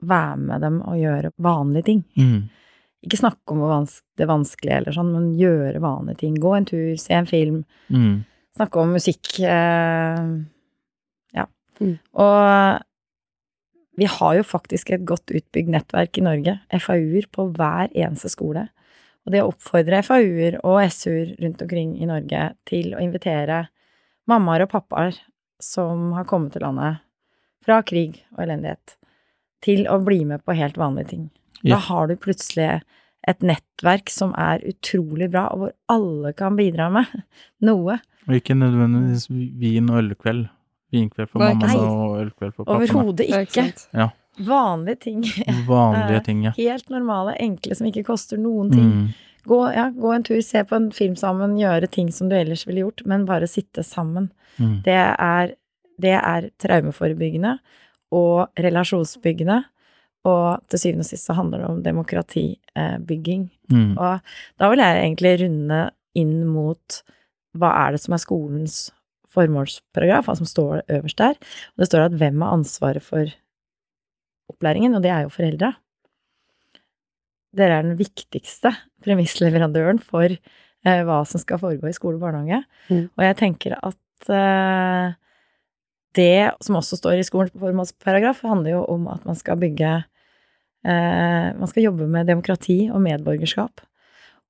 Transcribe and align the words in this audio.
være 0.00 0.38
med 0.40 0.64
dem 0.64 0.80
og 0.88 0.96
gjøre 0.98 1.30
vanlige 1.44 1.86
ting. 1.90 2.00
Mm. 2.18 2.48
Ikke 3.06 3.20
snakke 3.20 3.54
om 3.54 3.60
det 4.18 4.26
vanskelige 4.28 4.80
eller 4.80 4.96
sånn, 4.96 5.12
men 5.14 5.28
gjøre 5.38 5.80
vanlige 5.84 6.22
ting. 6.24 6.34
Gå 6.40 6.54
en 6.56 6.66
tur, 6.68 6.88
se 7.00 7.14
en 7.16 7.28
film, 7.28 7.62
Mm. 7.92 8.24
snakke 8.56 8.80
om 8.80 8.92
musikk. 8.96 9.38
Eh. 9.40 10.24
Mm. 11.80 11.96
Og 12.22 12.80
vi 14.00 14.06
har 14.08 14.36
jo 14.38 14.44
faktisk 14.46 14.92
et 14.94 15.06
godt 15.08 15.32
utbygd 15.34 15.72
nettverk 15.74 16.20
i 16.20 16.24
Norge, 16.24 16.56
FAU-er, 16.72 17.26
på 17.32 17.48
hver 17.56 17.90
eneste 17.90 18.30
skole. 18.32 18.68
Og 19.26 19.34
det 19.34 19.42
å 19.44 19.50
oppfordre 19.50 20.00
FAU-er 20.06 20.60
og 20.64 20.80
SU-er 20.88 21.34
rundt 21.42 21.60
omkring 21.64 21.96
i 22.00 22.08
Norge 22.08 22.46
til 22.68 22.94
å 22.94 23.02
invitere 23.04 23.66
mammaer 24.30 24.64
og 24.64 24.72
pappaer 24.72 25.18
som 25.60 26.14
har 26.16 26.28
kommet 26.28 26.54
til 26.54 26.64
landet 26.64 27.02
fra 27.64 27.82
krig 27.84 28.22
og 28.36 28.44
elendighet, 28.46 28.96
til 29.60 29.84
å 29.92 29.98
bli 30.00 30.22
med 30.24 30.40
på 30.46 30.56
helt 30.56 30.78
vanlige 30.80 31.12
ting. 31.12 31.26
Ja. 31.60 31.74
Da 31.74 31.82
har 31.90 32.08
du 32.08 32.16
plutselig 32.16 32.70
et 33.28 33.44
nettverk 33.44 34.08
som 34.08 34.32
er 34.40 34.64
utrolig 34.64 35.28
bra, 35.32 35.50
og 35.52 35.60
hvor 35.60 35.74
alle 35.92 36.32
kan 36.36 36.56
bidra 36.56 36.88
med 36.94 37.10
noe. 37.68 37.98
Og 38.28 38.38
ikke 38.38 38.56
nødvendigvis 38.56 39.28
vin 39.30 39.92
og 39.92 40.00
ølkveld. 40.04 40.48
Vinkveld 40.90 41.30
for 41.30 41.42
Nei, 41.42 41.54
nei. 41.60 41.76
og 41.78 42.18
ølkveld 42.24 42.54
for 42.54 42.66
pappa. 42.66 42.78
Overhodet 42.78 43.26
ikke. 43.28 43.66
Ja. 43.96 44.10
Vanlige 44.40 44.96
ting. 45.06 45.24
Vanlige 45.68 46.20
ting, 46.28 46.44
ja. 46.48 46.52
Helt 46.56 46.90
normale, 46.92 47.34
enkle, 47.42 47.76
som 47.78 47.88
ikke 47.90 48.06
koster 48.08 48.40
noen 48.40 48.70
ting. 48.72 48.88
Mm. 48.90 49.10
Gå, 49.48 49.58
ja, 49.72 49.88
gå 49.94 50.12
en 50.12 50.24
tur, 50.26 50.40
se 50.44 50.62
på 50.68 50.76
en 50.76 50.90
film 50.92 51.16
sammen, 51.16 51.56
gjøre 51.60 51.88
ting 51.92 52.10
som 52.12 52.28
du 52.28 52.36
ellers 52.36 52.66
ville 52.68 52.84
gjort, 52.84 53.04
men 53.08 53.26
bare 53.28 53.48
sitte 53.48 53.84
sammen. 53.86 54.28
Mm. 54.60 54.80
Det 54.84 54.98
er, 55.00 55.54
det 56.00 56.16
er 56.18 56.48
traumeforebyggende 56.60 57.56
og 58.16 58.50
relasjonsbyggende. 58.60 59.62
Og 60.28 60.60
til 60.68 60.82
syvende 60.82 61.06
og 61.06 61.08
sist 61.08 61.30
så 61.30 61.34
handler 61.38 61.62
det 61.62 61.70
om 61.70 61.78
demokratibygging. 61.84 63.46
Mm. 63.72 63.94
Og 63.96 64.34
da 64.60 64.68
vil 64.68 64.82
jeg 64.84 64.98
egentlig 65.06 65.34
runde 65.46 65.78
inn 66.20 66.34
mot 66.50 67.00
hva 67.56 67.70
er 67.86 67.96
det 67.96 68.02
som 68.02 68.14
er 68.14 68.20
skolens 68.22 68.80
formålsparagraf, 69.34 70.30
som 70.38 70.48
står 70.48 70.82
øverst 70.88 71.20
der. 71.20 71.38
Og 71.74 71.82
det 71.82 71.90
står 71.90 72.08
at 72.08 72.16
hvem 72.18 72.42
har 72.44 72.56
ansvaret 72.58 73.04
for 73.04 73.30
opplæringen, 74.50 74.96
og 74.96 75.04
det 75.04 75.12
er 75.14 75.24
jo 75.26 75.32
foreldra. 75.34 75.74
Dere 77.56 77.80
er 77.80 77.86
den 77.86 77.98
viktigste 77.98 78.72
premissleverandøren 79.02 79.98
for 80.02 80.28
eh, 80.30 81.02
hva 81.06 81.22
som 81.26 81.42
skal 81.42 81.60
foregå 81.62 81.90
i 81.90 81.96
skole 81.96 82.18
og 82.18 82.24
barnehage. 82.24 82.62
Mm. 82.90 83.08
Og 83.08 83.26
jeg 83.26 83.38
tenker 83.40 83.76
at 83.78 84.30
eh, 84.30 85.16
det 86.18 86.50
som 86.62 86.78
også 86.78 86.98
står 86.98 87.20
i 87.20 87.26
skolens 87.26 87.54
formålsparagraf, 87.58 88.42
handler 88.46 88.78
jo 88.78 88.84
om 88.90 89.06
at 89.12 89.26
man 89.26 89.38
skal 89.38 89.58
bygge 89.60 89.92
eh, 90.86 91.48
Man 91.58 91.70
skal 91.70 91.86
jobbe 91.86 92.06
med 92.10 92.30
demokrati 92.30 92.88
og 92.90 93.02
medborgerskap. 93.02 93.82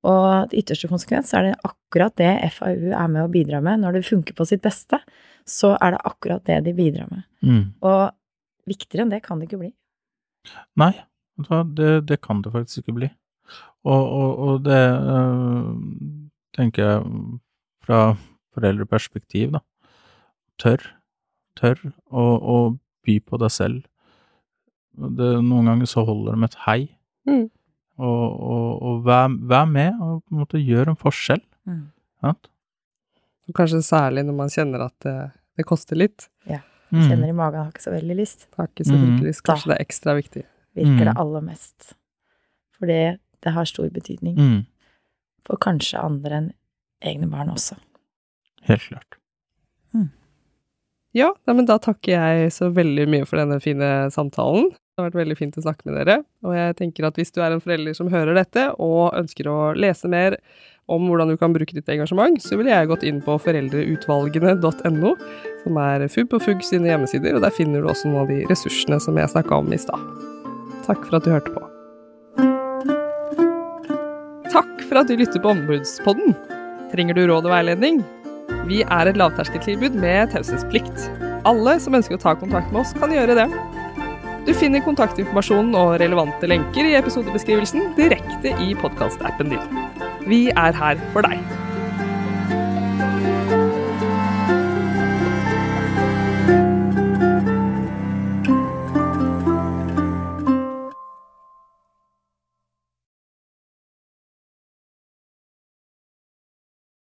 Og 0.08 0.54
i 0.54 0.62
ytterste 0.62 0.88
konsekvens 0.88 1.34
er 1.36 1.50
det 1.50 1.58
akkurat 1.66 2.14
det 2.16 2.32
FAU 2.54 2.92
er 2.96 3.10
med 3.12 3.24
å 3.24 3.32
bidra 3.32 3.60
med. 3.64 3.82
Når 3.82 3.98
det 3.98 4.06
funker 4.08 4.36
på 4.36 4.46
sitt 4.48 4.62
beste, 4.64 5.00
så 5.48 5.74
er 5.76 5.96
det 5.96 6.04
akkurat 6.08 6.44
det 6.48 6.60
de 6.68 6.74
bidrar 6.76 7.10
med. 7.10 7.26
Mm. 7.44 7.64
Og 7.84 8.00
viktigere 8.70 9.04
enn 9.04 9.12
det 9.12 9.22
kan 9.26 9.40
det 9.40 9.50
ikke 9.50 9.60
bli. 9.60 9.72
Nei, 10.80 10.94
det, 11.76 11.92
det 12.08 12.20
kan 12.24 12.40
det 12.44 12.54
faktisk 12.54 12.84
ikke 12.84 12.96
bli. 12.96 13.10
Og, 13.84 14.00
og, 14.00 14.30
og 14.46 14.64
det 14.64 14.80
øh, 14.80 15.68
tenker 16.56 16.84
jeg 16.84 17.04
fra 17.84 18.00
foreldreperspektiv, 18.54 19.56
da. 19.56 19.62
Tør. 20.60 20.82
Tør 21.56 21.80
å, 22.08 22.24
å 22.24 22.56
by 23.06 23.16
på 23.24 23.40
deg 23.40 23.52
selv. 23.52 23.86
Det, 25.00 25.30
noen 25.44 25.70
ganger 25.70 25.88
så 25.88 26.04
holder 26.04 26.34
det 26.34 26.42
med 26.42 26.52
et 26.52 26.60
hei. 26.66 26.80
Mm. 27.28 27.46
Og, 28.00 28.40
og, 28.40 28.68
og 28.88 29.00
vær, 29.04 29.28
vær 29.50 29.66
med 29.68 29.98
og 30.00 30.22
på 30.24 30.34
en 30.34 30.40
måte 30.40 30.60
gjør 30.64 30.88
en 30.92 30.96
forskjell. 31.00 31.42
Mm. 31.68 31.82
Og 33.50 33.56
kanskje 33.58 33.80
særlig 33.84 34.22
når 34.28 34.36
man 34.38 34.52
kjenner 34.52 34.86
at 34.86 34.94
det, 35.04 35.14
det 35.58 35.66
koster 35.68 35.98
litt. 35.98 36.28
Mm. 36.90 37.04
Kjenner 37.06 37.28
i 37.30 37.34
magen, 37.38 37.60
har 37.62 37.70
ikke 37.70 37.84
så 37.84 37.92
veldig 37.94 38.16
lyst. 38.18 38.48
Er 38.58 38.66
ikke 38.66 38.86
så 38.88 38.96
virkelig 38.96 39.28
lyst. 39.28 39.42
kanskje 39.46 39.70
det 39.70 39.76
er 39.76 39.84
ekstra 39.84 40.14
viktig. 40.18 40.44
Virker 40.78 41.04
det 41.04 41.12
Mm. 41.14 41.20
aller 41.22 41.44
mest. 41.46 41.92
For 42.78 42.86
det, 42.90 43.20
det 43.44 43.52
har 43.54 43.64
stor 43.68 43.88
betydning. 43.94 44.36
Mm. 44.38 44.60
For 45.46 45.56
kanskje 45.62 46.02
andre 46.02 46.36
enn 46.40 46.48
egne 47.02 47.28
barn 47.30 47.50
også. 47.52 47.76
Helt 48.66 48.82
klart. 48.88 49.16
Ja, 51.12 51.32
men 51.50 51.66
da 51.66 51.74
takker 51.82 52.12
jeg 52.14 52.52
så 52.54 52.68
veldig 52.70 53.08
mye 53.10 53.26
for 53.26 53.40
denne 53.40 53.56
fine 53.62 53.86
samtalen. 54.14 54.68
Det 55.00 55.06
har 55.06 55.14
vært 55.14 55.22
veldig 55.22 55.36
fint 55.38 55.54
å 55.56 55.62
snakke 55.64 55.86
med 55.88 55.94
dere. 55.96 56.18
Og 56.44 56.52
jeg 56.52 56.74
tenker 56.76 57.06
at 57.08 57.16
hvis 57.16 57.32
du 57.32 57.38
er 57.40 57.54
en 57.54 57.62
forelder 57.64 57.94
som 57.96 58.10
hører 58.12 58.36
dette, 58.36 58.66
og 58.76 59.14
ønsker 59.16 59.48
å 59.48 59.72
lese 59.72 60.10
mer 60.12 60.36
om 60.92 61.06
hvordan 61.08 61.30
du 61.32 61.38
kan 61.40 61.54
bruke 61.54 61.72
ditt 61.72 61.88
engasjement, 61.88 62.36
så 62.44 62.58
ville 62.58 62.74
jeg 62.74 62.90
gått 62.90 63.06
inn 63.08 63.22
på 63.24 63.38
foreldreutvalgene.no, 63.40 65.14
som 65.62 65.80
er 65.80 66.04
FUB 66.12 66.36
og 66.36 66.44
FUG 66.44 66.66
sine 66.66 66.90
hjemmesider, 66.90 67.38
og 67.38 67.46
der 67.46 67.56
finner 67.56 67.80
du 67.80 67.88
også 67.88 68.10
noen 68.10 68.26
av 68.26 68.32
de 68.34 68.42
ressursene 68.50 69.00
som 69.00 69.16
jeg 69.16 69.32
snakka 69.32 69.62
om 69.62 69.72
i 69.72 69.80
stad. 69.80 70.04
Takk 70.84 71.08
for 71.08 71.16
at 71.16 71.24
du 71.24 71.32
hørte 71.32 71.54
på. 71.56 71.64
Takk 74.52 74.86
for 74.90 75.00
at 75.00 75.08
du 75.08 75.16
lytter 75.16 75.40
på 75.40 75.54
Ombudspodden. 75.54 76.36
Trenger 76.92 77.16
du 77.16 77.24
råd 77.30 77.48
og 77.48 77.54
veiledning? 77.54 78.02
Vi 78.68 78.84
er 78.84 79.08
et 79.08 79.16
lavterskeltilbud 79.16 79.96
med 80.02 80.34
taushetsplikt. 80.34 81.08
Alle 81.48 81.78
som 81.80 81.96
ønsker 81.96 82.18
å 82.18 82.24
ta 82.26 82.34
kontakt 82.36 82.74
med 82.74 82.82
oss, 82.82 82.92
kan 82.98 83.14
gjøre 83.14 83.38
det. 83.38 83.46
Du 84.46 84.54
finner 84.56 84.82
kontaktinformasjonen 84.84 85.74
og 85.76 85.98
relevante 86.00 86.48
lenker 86.48 86.86
i 86.88 86.96
episodebeskrivelsen 86.98 87.92
direkte 87.98 88.54
i 88.64 88.72
podkastappen 88.80 89.52
din. 89.52 89.80
Vi 90.30 90.46
er 90.54 90.76
her 90.76 91.00
for 91.12 91.26
deg. 91.26 91.59